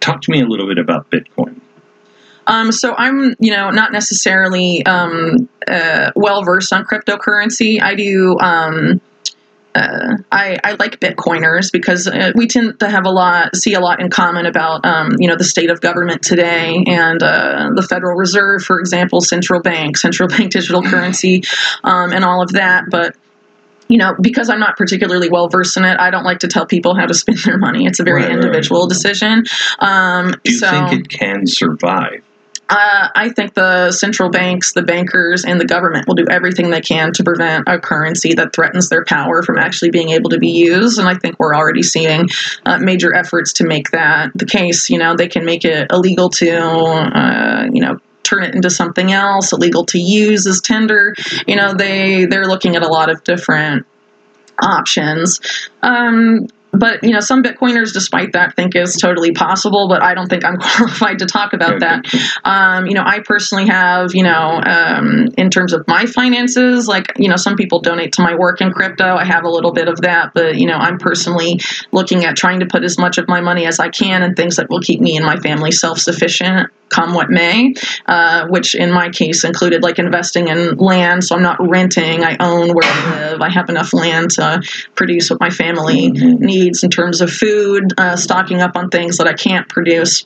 [0.00, 1.60] talk to me a little bit about Bitcoin.
[2.46, 7.80] Um, so I'm, you know, not necessarily um, uh, well versed on cryptocurrency.
[7.82, 8.38] I do.
[8.40, 9.00] Um,
[9.74, 13.80] uh, I, I like Bitcoiners because uh, we tend to have a lot, see a
[13.80, 17.82] lot in common about, um, you know, the state of government today and uh, the
[17.82, 21.42] Federal Reserve, for example, central bank, central bank digital currency,
[21.82, 22.84] um, and all of that.
[22.88, 23.16] But
[23.88, 26.66] you know, because I'm not particularly well versed in it, I don't like to tell
[26.66, 27.84] people how to spend their money.
[27.86, 28.44] It's a very Right, right, right.
[28.44, 29.44] individual decision.
[29.80, 32.22] Um, Do you so, think it can survive?
[32.68, 36.80] Uh, I think the central banks, the bankers, and the government will do everything they
[36.80, 40.48] can to prevent a currency that threatens their power from actually being able to be
[40.48, 40.98] used.
[40.98, 42.28] And I think we're already seeing
[42.64, 44.88] uh, major efforts to make that the case.
[44.88, 49.12] You know, they can make it illegal to, uh, you know, turn it into something
[49.12, 51.14] else, illegal to use as tender.
[51.46, 53.86] You know, they they're looking at a lot of different
[54.58, 55.40] options.
[55.82, 56.46] Um,
[56.78, 59.88] but you know, some Bitcoiners, despite that, think is totally possible.
[59.88, 62.04] But I don't think I'm qualified to talk about that.
[62.44, 67.12] Um, you know, I personally have, you know, um, in terms of my finances, like,
[67.16, 69.16] you know, some people donate to my work in crypto.
[69.16, 71.60] I have a little bit of that, but, you know, I'm personally
[71.92, 74.56] looking at trying to put as much of my money as I can and things
[74.56, 77.74] that will keep me and my family self sufficient come what may,
[78.06, 81.24] uh, which in my case included like investing in land.
[81.24, 83.40] So I'm not renting, I own where I live.
[83.40, 84.62] I have enough land to
[84.94, 89.26] produce what my family needs in terms of food, uh, stocking up on things that
[89.26, 90.24] I can't produce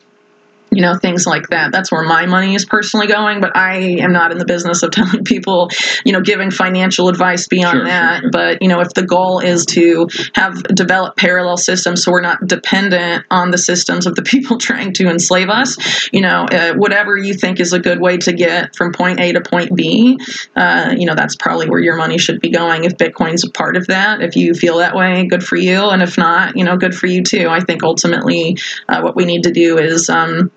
[0.70, 1.72] you know things like that.
[1.72, 4.90] That's where my money is personally going but i am not in the business of
[4.98, 5.70] telling people
[6.04, 8.20] you know giving financial advice beyond Sure, that.
[8.20, 8.30] sure.
[8.30, 12.46] but you know if the goal is to have develop parallel systems so we're not
[12.46, 15.76] dependent on the systems of the people trying to enslave us
[16.12, 19.32] you know uh, whatever you think is a good way to get from point a
[19.32, 20.18] to point b
[20.56, 23.76] uh, you know that's probably where your money should be going if bitcoin's a part
[23.76, 24.20] of that.
[24.20, 25.88] If you feel that way good for you.
[25.90, 27.48] And if not you know good for you too.
[27.48, 28.56] I think ultimately
[28.88, 30.50] uh, what we need to do is um,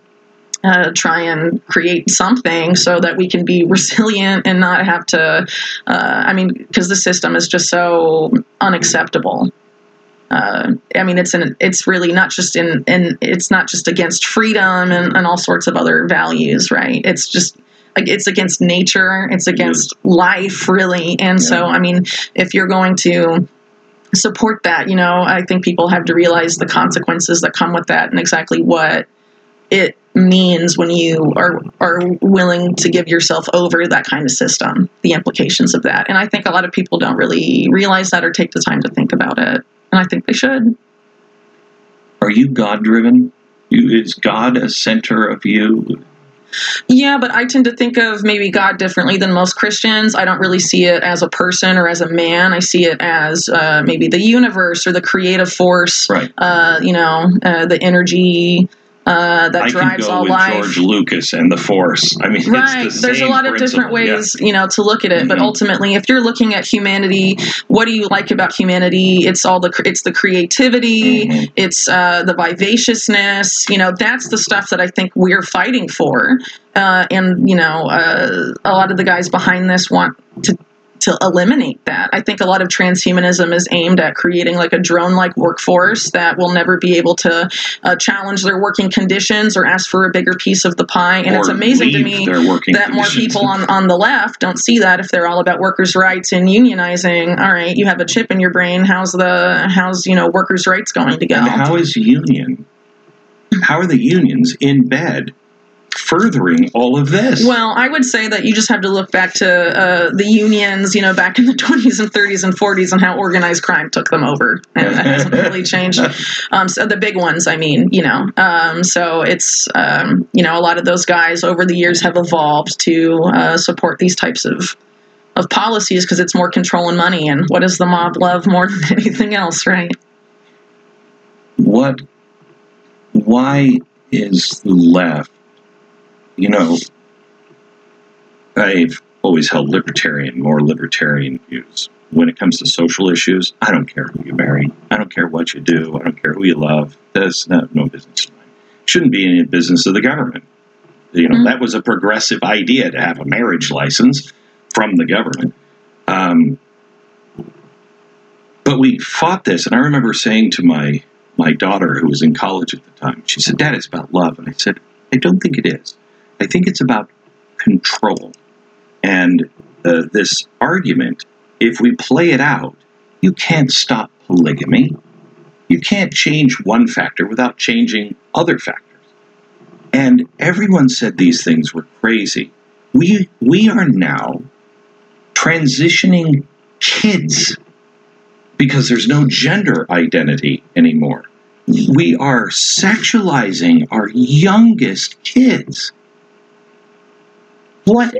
[0.63, 5.45] uh, try and create something so that we can be resilient and not have to.
[5.87, 9.51] Uh, I mean, because the system is just so unacceptable.
[10.29, 14.25] Uh, I mean, it's an, it's really not just in, in it's not just against
[14.25, 17.01] freedom and, and all sorts of other values, right?
[17.03, 17.57] It's just
[17.97, 21.19] like it's against nature, it's against life, really.
[21.19, 23.45] And so, I mean, if you're going to
[24.13, 27.87] support that, you know, I think people have to realize the consequences that come with
[27.87, 29.07] that and exactly what
[29.69, 34.89] it means when you are are willing to give yourself over that kind of system,
[35.01, 36.09] the implications of that.
[36.09, 38.81] And I think a lot of people don't really realize that or take the time
[38.81, 39.61] to think about it.
[39.91, 40.77] And I think they should.
[42.21, 43.31] Are you God driven?
[43.71, 46.03] Is God a center of you?
[46.87, 50.15] Yeah, but I tend to think of maybe God differently than most Christians.
[50.15, 52.51] I don't really see it as a person or as a man.
[52.53, 56.09] I see it as uh, maybe the universe or the creative force.
[56.09, 56.31] Right.
[56.37, 58.67] Uh, you know, uh, the energy
[59.05, 60.53] uh, that I can drives go all with life.
[60.53, 62.15] George Lucas and the Force.
[62.21, 63.99] I mean, right it's the there's a lot of different principle.
[63.99, 64.15] Yeah.
[64.15, 65.41] ways you know to look at it but Mhm.
[65.41, 67.37] ultimately if you're looking at humanity
[67.67, 71.51] what do you like about humanity it's all the it's the creativity Mhm.
[71.55, 76.37] it's uh, the vivaciousness you know that's the stuff that i think we're fighting for
[76.75, 80.55] uh, and you know uh, a lot of the guys behind this want to
[81.01, 82.09] to eliminate that.
[82.13, 86.11] I think a lot of transhumanism is aimed at creating like a drone like workforce
[86.11, 87.49] that will never be able to
[87.83, 91.19] uh, challenge their working conditions or ask for a bigger piece of the pie.
[91.19, 94.99] And it's amazing to me that more people on, on the left don't see that
[94.99, 97.39] if they're all about workers' rights and unionizing.
[97.39, 98.85] All right, you have a chip in your brain.
[98.85, 101.35] How's the how's you know workers' rights going to go?
[101.35, 102.65] And how is union?
[103.63, 105.33] How are the unions in bed
[105.97, 107.45] furthering all of this?
[107.45, 110.95] Well, I would say that you just have to look back to uh, the unions,
[110.95, 114.09] you know, back in the 20s and 30s and 40s and how organized crime took
[114.09, 114.61] them over.
[114.75, 115.99] And that hasn't really changed.
[116.51, 118.29] Um, so the big ones, I mean, you know.
[118.35, 122.17] Um, so it's, um, you know, a lot of those guys over the years have
[122.17, 124.75] evolved to uh, support these types of
[125.35, 127.27] of policies because it's more control and money.
[127.27, 129.91] And what does the mob love more than anything else, right?
[131.57, 132.01] what?
[133.13, 133.77] Why
[134.11, 135.31] is the left?
[136.35, 136.77] You know,
[138.55, 141.89] I've always held libertarian, more libertarian views.
[142.11, 144.71] When it comes to social issues, I don't care who you marry.
[144.89, 145.97] I don't care what you do.
[145.99, 146.97] I don't care who you love.
[147.13, 148.45] That's not, no business of mine.
[148.85, 150.43] Shouldn't be any business of the government.
[151.13, 151.45] You know, Mhm.
[151.45, 154.31] that was a progressive idea to have a marriage license
[154.73, 155.53] from the government.
[156.07, 156.57] Um,
[158.63, 161.03] but we fought this, and I remember saying to my
[161.37, 164.37] my daughter, who was in college at the time, she said, "Dad, it's about love,"
[164.37, 164.79] and I said,
[165.13, 165.95] "I don't think it is.
[166.41, 167.09] I think it's about
[167.57, 168.33] control."
[169.03, 169.49] And
[169.85, 171.25] uh, this argument,
[171.59, 172.75] if we play it out,
[173.21, 174.95] you can't stop polygamy.
[175.67, 178.87] You can't change one factor without changing other factors.
[179.93, 182.51] And everyone said these things were crazy.
[182.93, 184.41] We we are now
[185.33, 186.45] transitioning
[186.79, 187.57] kids
[188.57, 191.23] because there's no gender identity anymore.
[191.67, 195.93] We are sexualizing our youngest kids.
[197.93, 198.13] What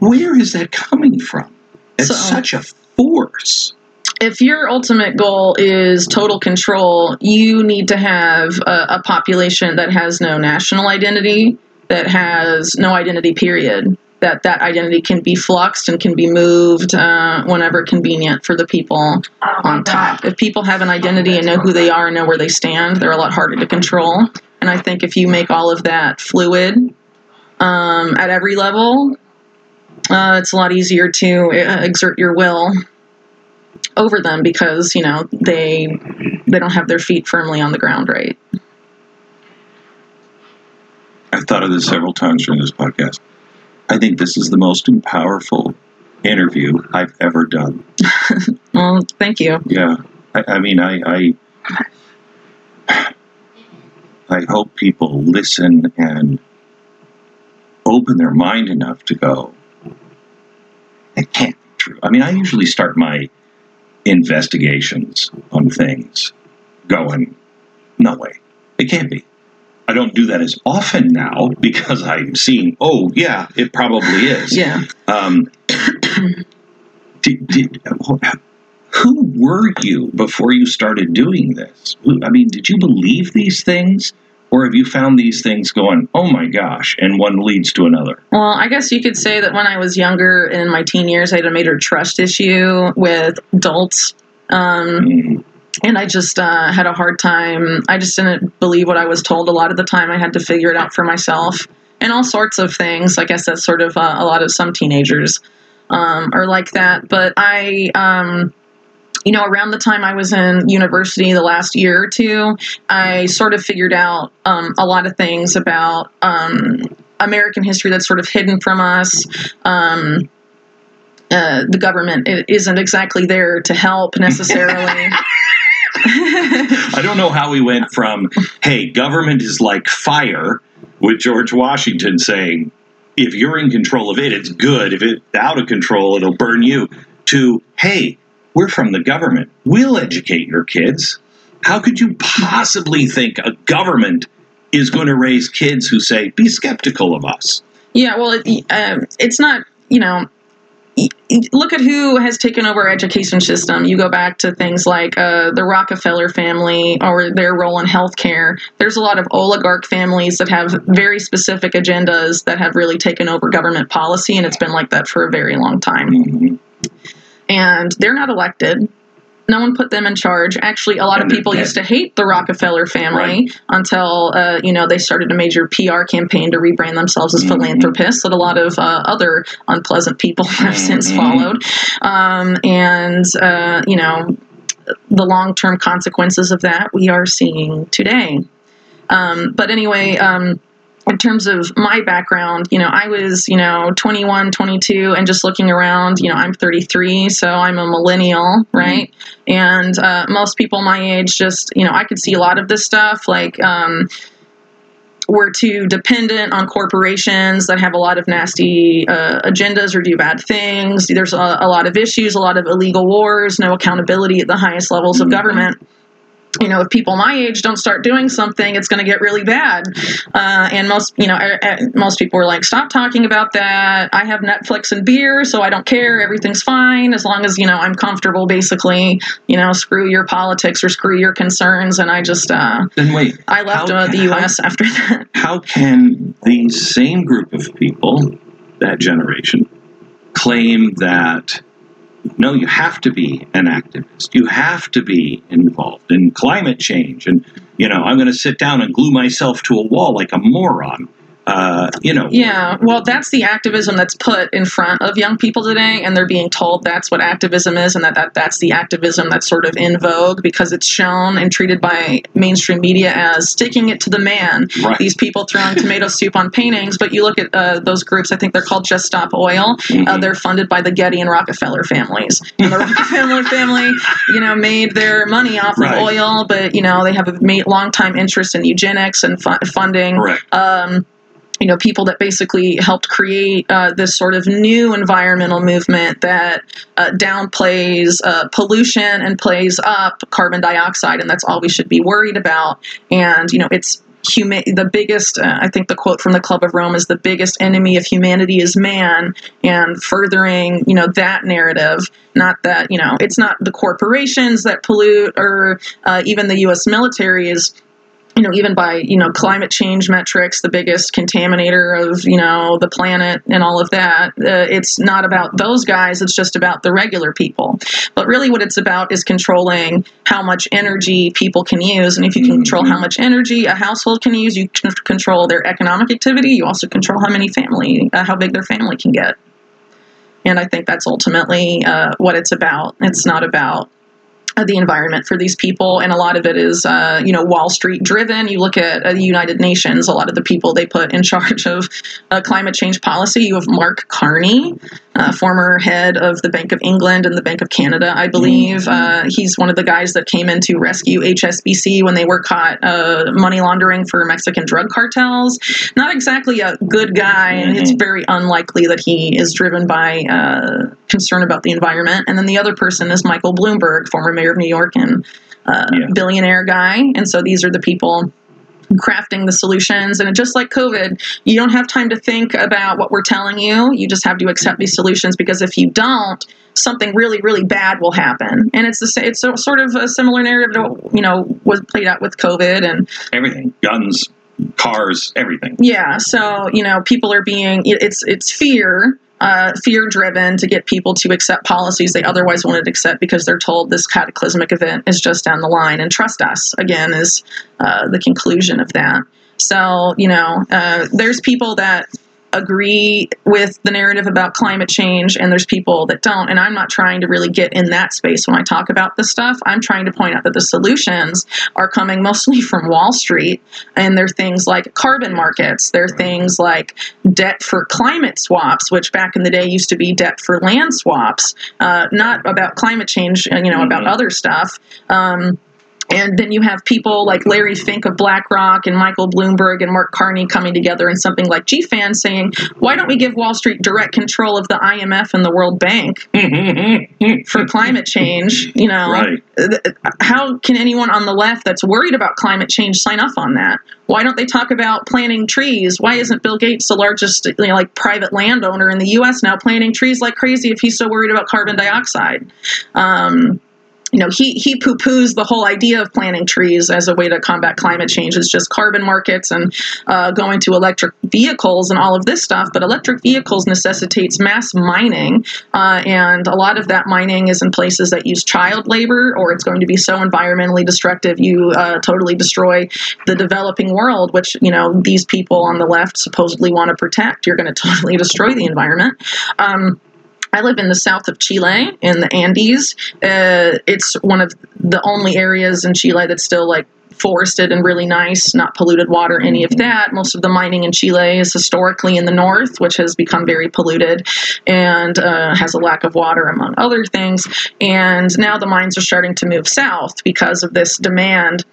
[0.00, 1.52] where is that coming from?
[1.98, 2.62] It's So- such a
[2.96, 3.74] force.
[4.20, 9.92] if your ultimate goal is total control, you need to have a, a population that
[9.92, 13.96] has no national identity, that has no identity, period.
[14.20, 18.66] That that identity can be fluxed and can be moved uh, whenever convenient for the
[18.66, 19.20] people
[19.62, 20.24] on top.
[20.24, 22.96] If people have an identity and know who they are and know where they stand,
[22.96, 24.26] they're a lot harder to control.
[24.62, 26.94] And I think if you make all of that fluid
[27.60, 29.16] um, at every level,
[30.10, 32.72] uh, it's a lot easier to uh, exert your will
[33.96, 35.86] over them because you know they
[36.46, 38.38] they don't have their feet firmly on the ground right
[41.32, 43.20] I've thought of this several times during this podcast.
[43.90, 45.74] I think this is the most powerful
[46.24, 47.84] interview I've ever done.
[48.72, 49.96] well thank you Yeah,
[50.34, 51.34] I, I mean, I,
[52.88, 53.14] I,
[54.28, 56.38] I hope people listen and
[57.86, 59.54] open their mind enough to go.
[61.16, 61.98] It can't be true.
[62.02, 63.28] I mean, I usually start my
[64.04, 66.32] investigations on things
[66.86, 67.34] going,
[67.98, 68.32] no way,
[68.78, 69.24] it can't be.
[69.88, 74.56] I don't do that as often now because I'm seeing, oh yeah, it probably is.
[74.56, 75.46] yeah Um,
[77.22, 77.82] did, did,
[78.90, 81.96] who were you before you started doing this?
[82.22, 84.12] I mean, did you believe these things?
[84.56, 88.22] Or have you found these things going, oh my gosh, and one leads to another?
[88.32, 91.32] well i guess you could say that when i was younger in my teen years
[91.32, 94.14] i had a major trust issue with adults.
[94.48, 95.44] Um, Mm,
[95.84, 97.82] and i just uh, had a hard time.
[97.86, 100.10] I just didn't believe what i was told a lot of the time.
[100.10, 101.66] I had to figure it out for myself.
[102.00, 103.18] And all sorts of things.
[103.18, 105.40] I guess that's sort of uh, a lot of some teenagers
[105.90, 107.08] um, are like that.
[107.08, 108.54] But i um,
[109.26, 112.56] you know around the time i was in university the last year or two
[112.88, 116.80] i sort of figured out um, a lot of things about um,
[117.20, 119.26] american history that's sort of hidden from us
[119.64, 120.28] um,
[121.30, 125.10] uh, the government isn't exactly there to help necessarily
[126.04, 128.30] I don't know how we went from,
[128.62, 130.60] hey, government is like fire,
[131.00, 132.70] with George Washington saying,
[133.16, 134.92] if you're in control of it, it's good.
[134.92, 136.88] If it's out of control, it'll burn you,
[137.26, 138.18] to, hey,
[138.56, 139.50] we're from the government.
[139.66, 141.18] We'll educate your kids.
[141.62, 144.28] How could you possibly think a government
[144.72, 147.62] is going to raise kids who say, be skeptical of us?
[147.92, 150.24] Yeah, well, it, um, it's not, you know,
[151.52, 153.84] look at who has taken over our education system.
[153.84, 158.58] You go back to things like uh, the Rockefeller family or their role in healthcare.
[158.78, 163.28] There's a lot of oligarch families that have very specific agendas that have really taken
[163.28, 166.10] over government policy, and it's been like that for a very long time.
[166.10, 166.58] Mhm.
[167.48, 168.88] And they're not elected.
[169.48, 170.56] No one put them in charge.
[170.60, 174.88] Actually, a lot of people used to hate the Rockefeller family until uh, you know
[174.88, 177.48] they started a major PR campaign to rebrand themselves as Mhm.
[177.48, 181.16] philanthropists that a lot of uh, other unpleasant people have since Mhm.
[181.16, 181.62] followed,
[182.02, 184.36] um, and uh, you know
[185.12, 188.40] the long term consequences of that we are seeing today.
[189.10, 190.16] Um, but anyway.
[190.16, 190.58] Um,
[191.08, 195.44] in terms of my background, you know, I was, you know, 21, 22, and just
[195.44, 199.14] looking around, you know, I'm 33, so I'm a millennial, right?
[199.46, 202.66] And uh, most people my age just, you know, I could see a lot of
[202.66, 203.28] this stuff.
[203.28, 204.08] Like, um,
[205.28, 210.16] we're too dependent on corporations that have a lot of nasty uh, agendas or do
[210.16, 211.06] bad things.
[211.06, 214.56] There's a, a lot of issues, a lot of illegal wars, no accountability at the
[214.56, 215.32] highest levels of Mhm.
[215.32, 215.86] government
[216.60, 219.44] you know, if people my age don't start doing something, it's going to get really
[219.44, 219.84] bad.
[220.34, 224.10] Uh, and most, you know, uh, uh, most people are like, stop talking about that.
[224.12, 226.20] I have Netflix and beer, so I don't care.
[226.20, 228.46] Everything's fine as long as you know I'm comfortable.
[228.46, 231.98] Basically, you know, screw your politics or screw your concerns.
[231.98, 234.60] And I just, uh, Then wait, I left How uh, the can- how- U.S.
[234.64, 235.28] after that.
[235.34, 238.30] how can the same group of people,
[238.80, 239.68] that generation,
[240.34, 241.60] claim that
[242.38, 247.26] no, you have to be an activist, you have to be involved in climate change,
[247.26, 247.44] and
[247.76, 250.38] you know, I'm going to sit down and glue myself to a wall like a
[250.38, 251.08] moron.
[251.46, 255.62] Uh, you know, Yeah, well, that's the activism that's put in front of young people
[255.62, 259.28] today, and they're being told that's what activism is, and that, that that's the activism
[259.30, 263.90] that's sort of in vogue because it's shown and treated by mainstream media as sticking
[263.90, 264.66] it to the man.
[264.82, 264.98] Right.
[264.98, 268.36] These people throwing tomato soup on paintings, but you look at uh, those groups, I
[268.36, 269.76] think they're called Just Stop Oil.
[269.90, 272.42] Uh, they're funded by the Getty and Rockefeller families.
[272.58, 273.92] And the Rockefeller family,
[274.34, 275.96] you know, made their money off Right.
[275.96, 279.56] of oil, but, you know, they have a long time interest in eugenics and fu-
[279.72, 280.42] funding correct.
[280.52, 281.06] um,
[281.60, 286.62] you know, people that basically helped create uh, this sort of new environmental movement that
[286.96, 292.00] uh, downplays uh, pollution and plays up carbon dioxide, and that's all we should be
[292.00, 292.80] worried about.
[293.10, 295.38] And you know, it's huma- the biggest.
[295.38, 298.04] Uh, I think the quote from the Club of Rome is the biggest enemy of
[298.04, 302.00] humanity is man, and furthering you know that narrative.
[302.34, 306.86] Not that you know, it's not the corporations that pollute, or uh, even the U.S.
[306.86, 307.72] military is
[308.36, 312.76] you know, even by, you know, climate change metrics, the biggest contaminator of, you know,
[312.78, 314.28] the planet and all of that.
[314.38, 317.78] Uh, it's not about those guys, it's just about the regular people.
[318.14, 322.18] But really, what it's about is controlling how much energy people can use.
[322.18, 325.46] And if you can control how much energy a household can use, you can control
[325.46, 326.50] their economic activity.
[326.50, 329.36] You also control how many family, uh, how big their family can get.
[330.44, 332.96] And I think that's ultimately uh, what it's about.
[333.00, 333.90] It's not about
[334.64, 337.68] the environment for these people, and a lot of it is, uh, you know, Wall
[337.68, 338.48] Street driven.
[338.48, 341.22] You look at uh, the United Nations; a lot of the people they put in
[341.26, 341.88] charge of
[342.30, 343.42] uh, climate change policy.
[343.42, 344.78] You have Mark Carney,
[345.14, 348.88] uh, former head of the Bank of England and the Bank of Canada, I believe.
[348.88, 352.40] Uh, he's one of the guys that came in to rescue HSBC when they were
[352.40, 355.58] caught uh, money laundering for Mexican drug cartels.
[355.96, 360.94] Not exactly a good guy, and it's very unlikely that he is driven by uh,
[361.08, 362.24] concern about the environment.
[362.28, 365.24] And then the other person is Michael Bloomberg, former mayor of New York and
[365.66, 366.06] uh, Yeah.
[366.14, 366.98] billionaire guy.
[367.14, 368.32] And so these are the people
[368.92, 370.20] crafting the solutions.
[370.20, 373.90] And just like COVID, you don't have time to think about what we're telling you.
[373.92, 376.44] You just have to accept these solutions because if you don't,
[376.74, 378.70] something really, really bad will happen.
[378.72, 382.06] And it's the it's a, sort of a similar narrative to you know was played
[382.06, 384.28] out with COVID and Everything, guns,
[384.76, 385.76] cars, everything.
[385.80, 390.86] yeah, so you know, people are being it's it's fear, uh, fear driven to get
[390.86, 395.20] people to accept policies they otherwise wouldn't accept because they're told this cataclysmic event is
[395.20, 396.00] just down the line.
[396.00, 397.42] And trust us again is
[397.80, 399.22] uh, the conclusion of that.
[399.58, 402.08] So you know, uh, there's people that
[402.52, 406.88] agree with the narrative about climate change and there's people that don't and i'm not
[406.88, 409.58] trying to really get in that space when i talk about this stuff.
[409.66, 413.62] I'm trying to point out that the solutions are coming mostly from wall street
[413.96, 415.90] and they're things like carbon markets.
[415.90, 416.96] They're things like
[417.32, 420.94] debt for climate swaps which back in the day used to be debt for land
[420.94, 424.12] swaps uh, not about climate change you know about Mhm.
[424.12, 424.78] other stuff.
[425.08, 425.58] Um,
[426.10, 430.12] and then you have people like Larry Fink of BlackRock and Michael Bloomberg and Mark
[430.12, 434.12] Carney coming together in something like GFANZ saying, why don't we give Wall Street direct
[434.12, 436.28] control of the IMF and the World Bank
[437.48, 438.72] for climate change?
[438.74, 439.42] You know, Right.
[440.20, 443.78] how can anyone on the left that's worried about climate change sign up on that?
[444.06, 446.00] Why don't they talk about planting trees?
[446.00, 449.42] Why isn't Bill Gates the largest, you know, like private landowner in the U.S.
[449.42, 452.50] now planting trees like crazy if he's so worried about carbon dioxide?
[452.94, 453.60] Um,
[454.16, 457.28] you know, he he poo poos the whole idea of planting trees as a way
[457.28, 458.34] to combat climate change.
[458.34, 459.74] It's just carbon markets and
[460.06, 462.68] uh, going to electric vehicles and all of this stuff.
[462.72, 465.44] But electric vehicles necessitates mass mining,
[465.74, 469.52] uh, and a lot of that mining is in places that use child labor, or
[469.52, 472.88] it's going to be so environmentally destructive you uh, totally destroy
[473.26, 477.46] the developing world, which you know these people on the left supposedly want to protect.
[477.46, 479.22] You're going to totally destroy the environment.
[479.58, 480.00] Um,
[480.56, 482.96] I live in the south of Chile in the Andes.
[483.22, 488.06] Uh, it's one of the only areas in Chile that's still like forested and really
[488.06, 490.14] nice, not polluted water, any of that.
[490.14, 493.68] Most of the mining in Chile is historically in the north, which has become very
[493.68, 494.26] polluted
[494.66, 497.46] and uh, has a lack of water, among other things.
[497.80, 501.64] And now the mines are starting to move south because of this demand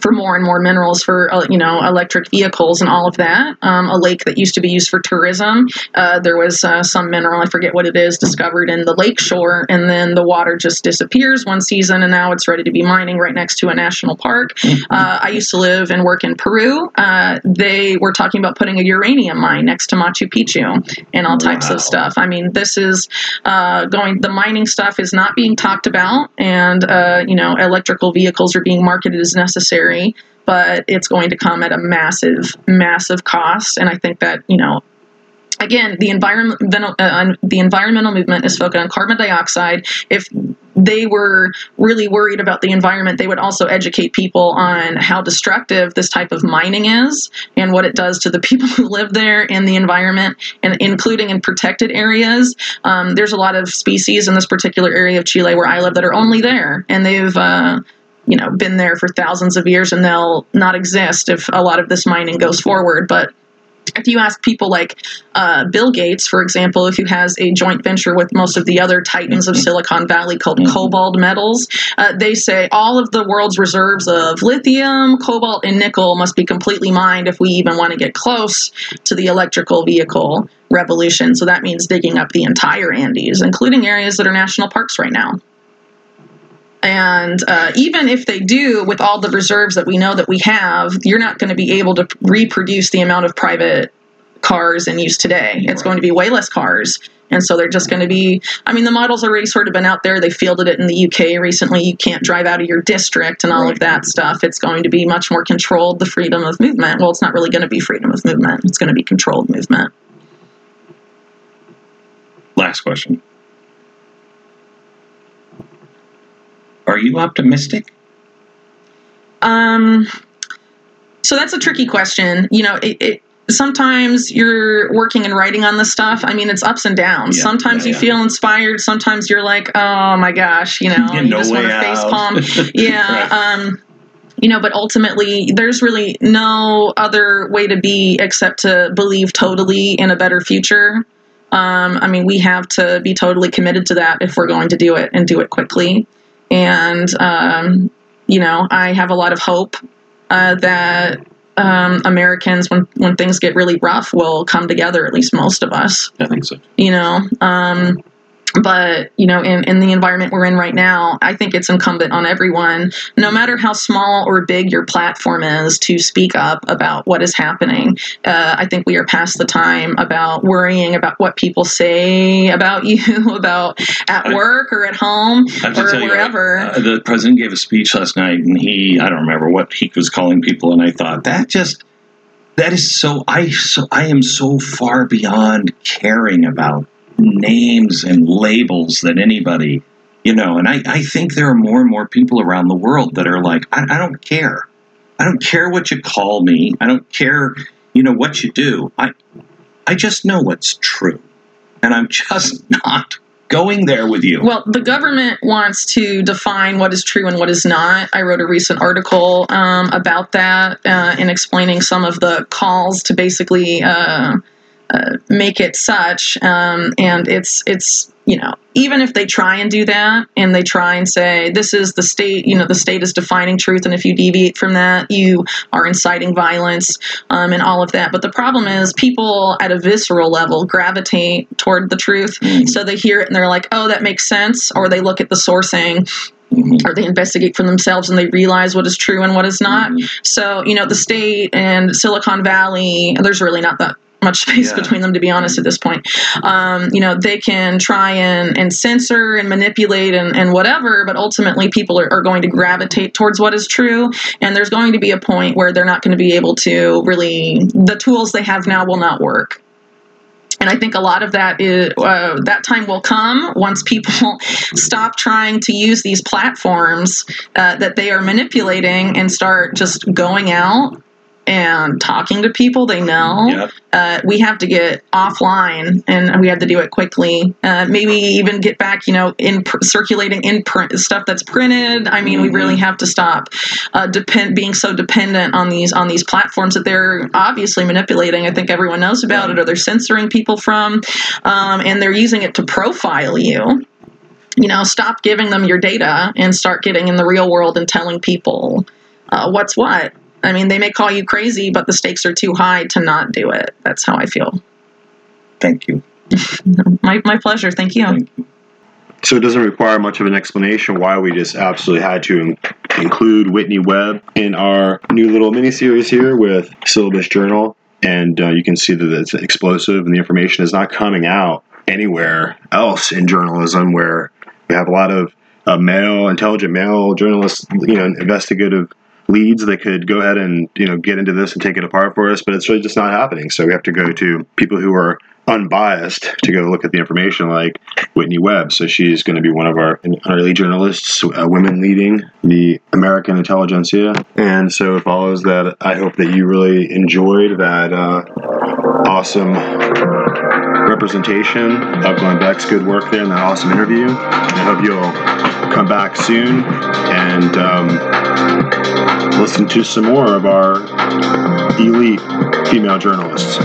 [0.00, 3.56] for more and more minerals for uh, you know electric vehicles and all of that.
[3.62, 7.10] Um, a lake that used to be used for tourism, uh, there was uh, some
[7.10, 10.56] mineral I forget what it is discovered in the lake shore, and then the water
[10.56, 13.74] just disappears one season, and now it's ready to be mining right next to a
[13.74, 14.50] national park.
[14.90, 16.90] Uh, I used to live and work in Peru.
[16.96, 20.60] Uh, they were talking about putting a uranium mine next to Machu Picchu
[21.12, 21.74] and all types Wow.
[21.76, 22.14] of stuff.
[22.16, 23.08] I mean, this is
[23.44, 24.20] uh, going.
[24.20, 28.62] The mining stuff is not being talked about, and uh, you know, electrical vehicles are
[28.62, 29.89] being marketed as necessary
[30.46, 33.78] but it's going to come at a massive, massive cost.
[33.78, 34.82] And I think that, you know,
[35.60, 39.86] again, the environmental uh, the environmental movement is focused on carbon dioxide.
[40.08, 40.28] If
[40.74, 45.94] they were really worried about the environment, they would also educate people on how destructive
[45.94, 49.50] this type of mining is and what it does to the people who live there
[49.52, 52.56] and the environment, and including in protected areas.
[52.84, 55.94] Um, there's a lot of species in this particular area of Chile where I live
[55.94, 57.80] that are only there, and they've uh,
[58.26, 61.78] you know been there for thousands of years, and they'll not exist if a lot
[61.80, 63.08] of this mining goes forward.
[63.08, 63.32] But
[63.96, 65.02] if you ask people like
[65.34, 68.80] uh, Bill Gates, for example, if he has a joint venture with most of the
[68.80, 71.68] other titans of Silicon Valley called KoBold Metals,
[71.98, 76.44] uh, they say all of the world's reserves of lithium, cobalt, and nickel must be
[76.44, 78.70] completely mined if we even want to get close
[79.04, 81.34] to the electrical vehicle revolution.
[81.34, 85.12] So that means digging up the entire Andes, including areas that are national parks right
[85.12, 85.38] now.
[86.82, 90.38] And uh, even if they do, with all the reserves that we know that we
[90.38, 93.92] have, you're not going to be able to reproduce the amount of private
[94.40, 95.56] cars in use today.
[95.64, 96.98] It's going to be way less cars.
[97.30, 99.84] And so they're just going to be, I mean, the model's already sort of been
[99.84, 100.20] out there.
[100.20, 101.82] They fielded it in the UK recently.
[101.84, 103.72] You can't drive out of your district and all Right.
[103.72, 104.42] of that stuff.
[104.42, 107.00] It's going to be much more controlled, the freedom of movement.
[107.00, 109.48] Well, it's not really going to be freedom of movement, it's going to be controlled
[109.48, 109.92] movement.
[112.56, 113.22] Last question.
[116.90, 117.92] Are you optimistic?
[119.42, 120.06] Um,
[121.22, 122.48] so that's a tricky question.
[122.50, 126.20] You know, it, it sometimes you're working and writing on this stuff.
[126.24, 127.36] I mean, it's ups and downs.
[127.36, 128.00] Yeah, sometimes yeah, you yeah.
[128.00, 128.80] feel inspired.
[128.80, 132.70] Sometimes you're like, oh my gosh, you know, you no just want to face palm.
[132.74, 133.28] Yeah.
[133.28, 133.32] Right.
[133.32, 133.82] Um,
[134.40, 139.92] you know, but ultimately, there's really no other way to be except to believe totally
[139.92, 141.04] in a better future.
[141.52, 144.76] Um, I mean, we have to be totally committed to that if we're going to
[144.76, 146.06] do it and do it quickly.
[146.50, 147.90] And, um,
[148.26, 149.76] you know, I have a lot of hope
[150.30, 155.34] uh, that um, Americans, when, when things get really rough, will come together, at least
[155.34, 156.56] most of us I think so.
[156.76, 157.98] you know um,
[158.62, 162.12] but you know in, in the environment we're in right now i think it's incumbent
[162.12, 167.06] on everyone no matter how small or big your platform is to speak up about
[167.06, 167.96] what is happening.
[168.24, 172.84] Uh, i think we are past the time about worrying about what people say about
[172.90, 173.78] you about
[174.08, 176.58] at work or at home I have to or tell you, wherever.
[176.58, 179.90] uh, the president gave a speech last night, and he, I don't remember what he
[179.94, 181.84] was calling people, and I thought that just,
[182.56, 186.86] that is so, I, so, I am so far beyond caring about
[187.20, 189.82] names and labels that anybody,
[190.24, 193.14] you know, and I, I think there are more and more people around the world
[193.14, 194.68] that are like, I, I don't care.
[195.18, 196.74] I don't care what you call me.
[196.80, 197.54] I don't care,
[197.92, 198.90] you know, what you do.
[198.96, 199.12] I,
[199.86, 201.20] I just know what's true.
[201.82, 203.18] And I'm just not
[203.48, 204.42] going there with you.
[204.42, 208.08] Well, the government wants to define what is true and what is not.
[208.14, 213.02] I wrote a recent article um, about that uh, in explaining some of the calls
[213.04, 214.36] to basically uh,
[214.92, 216.36] uh, make it such.
[216.42, 220.62] Um, and it's it's you know even if they try and do that and they
[220.62, 223.94] try and say this is the state, you know the state is defining truth, and
[223.94, 226.98] if you deviate from that, you are inciting violence
[227.30, 228.12] um, and all of that.
[228.12, 232.38] But the problem is people at a visceral level gravitate toward the truth.
[232.68, 234.70] So they hear it and they're like, oh, that makes sense.
[234.72, 236.08] Or they look at the sourcing
[236.52, 236.84] Mhm.
[236.84, 239.92] or they investigate for themselves and they realize what is true and what is not.
[240.24, 244.76] So, you know, the state and Silicon Valley, there's really not that much space Yeah.
[244.76, 246.06] between them to be honest at this point.
[246.42, 251.16] Um, you know they can try and, and censor and manipulate and, and whatever but
[251.16, 254.10] ultimately people are, are going to gravitate towards what is true.
[254.40, 257.02] And there's going to be a point where they're not going to be able to
[257.04, 259.62] really the tools they have now will not work.
[260.60, 264.38] And I think a lot of that is uh, that time will come once people
[264.40, 267.24] stop trying to use these platforms
[267.56, 271.02] uh, that they are manipulating and start just going out
[271.50, 273.48] and talking to people they know.
[273.48, 273.70] Yep.
[273.92, 277.52] Uh, we have to get offline and we have to do it quickly.
[277.64, 282.06] Uh, maybe even get back, you know, in pr- circulating in print stuff that's printed.
[282.06, 283.48] I mean, we really have to stop
[283.94, 288.46] uh, depend being so dependent on these on these platforms that they're obviously manipulating.
[288.46, 291.00] I think everyone knows about it, or they're censoring people from,
[291.42, 293.84] um, and they're using it to profile you.
[294.56, 297.88] You know, stop giving them your data and start getting in the real world and
[297.88, 298.86] telling people
[299.30, 300.12] uh, what's what.
[300.42, 303.32] I mean, they may call you crazy, but the stakes are too high to not
[303.32, 303.74] do it.
[303.82, 304.62] That's how I feel.
[305.60, 306.02] Thank you.
[307.02, 307.72] My, my pleasure.
[307.72, 308.06] Thank you.
[308.06, 308.46] Thank you.
[309.24, 312.56] So it doesn't require much of an explanation why we just absolutely had to
[312.98, 317.76] include Whitney Webb in our new little mini series here with Syllabus Journal.
[318.02, 321.64] And uh, you can see that it's explosive and the information is not coming out
[321.86, 324.30] anywhere else in journalism where
[324.68, 325.34] we have a lot of
[325.66, 328.90] uh, male, intelligent male journalists, you know, investigative
[329.30, 332.14] leads that could go ahead and, you know, get into this and take it apart
[332.14, 332.42] for us.
[332.42, 333.50] But it's really just not happening.
[333.50, 336.98] So we have to go to people who are unbiased to go look at the
[336.98, 337.80] information like
[338.14, 338.72] Whitney Webb.
[338.72, 343.36] So she's going to be one of our, early journalists, uh, women leading the American
[343.36, 344.12] intelligentsia.
[344.36, 348.24] And so it follows that I hope that you really enjoyed that uh,
[349.08, 349.54] awesome
[350.88, 354.06] representation of Glenn Beck's good work there and that awesome interview.
[354.08, 358.89] I hope you'll come back soon and um,
[359.40, 360.76] listen to some more of our
[361.78, 362.20] elite
[362.68, 363.58] female journalists.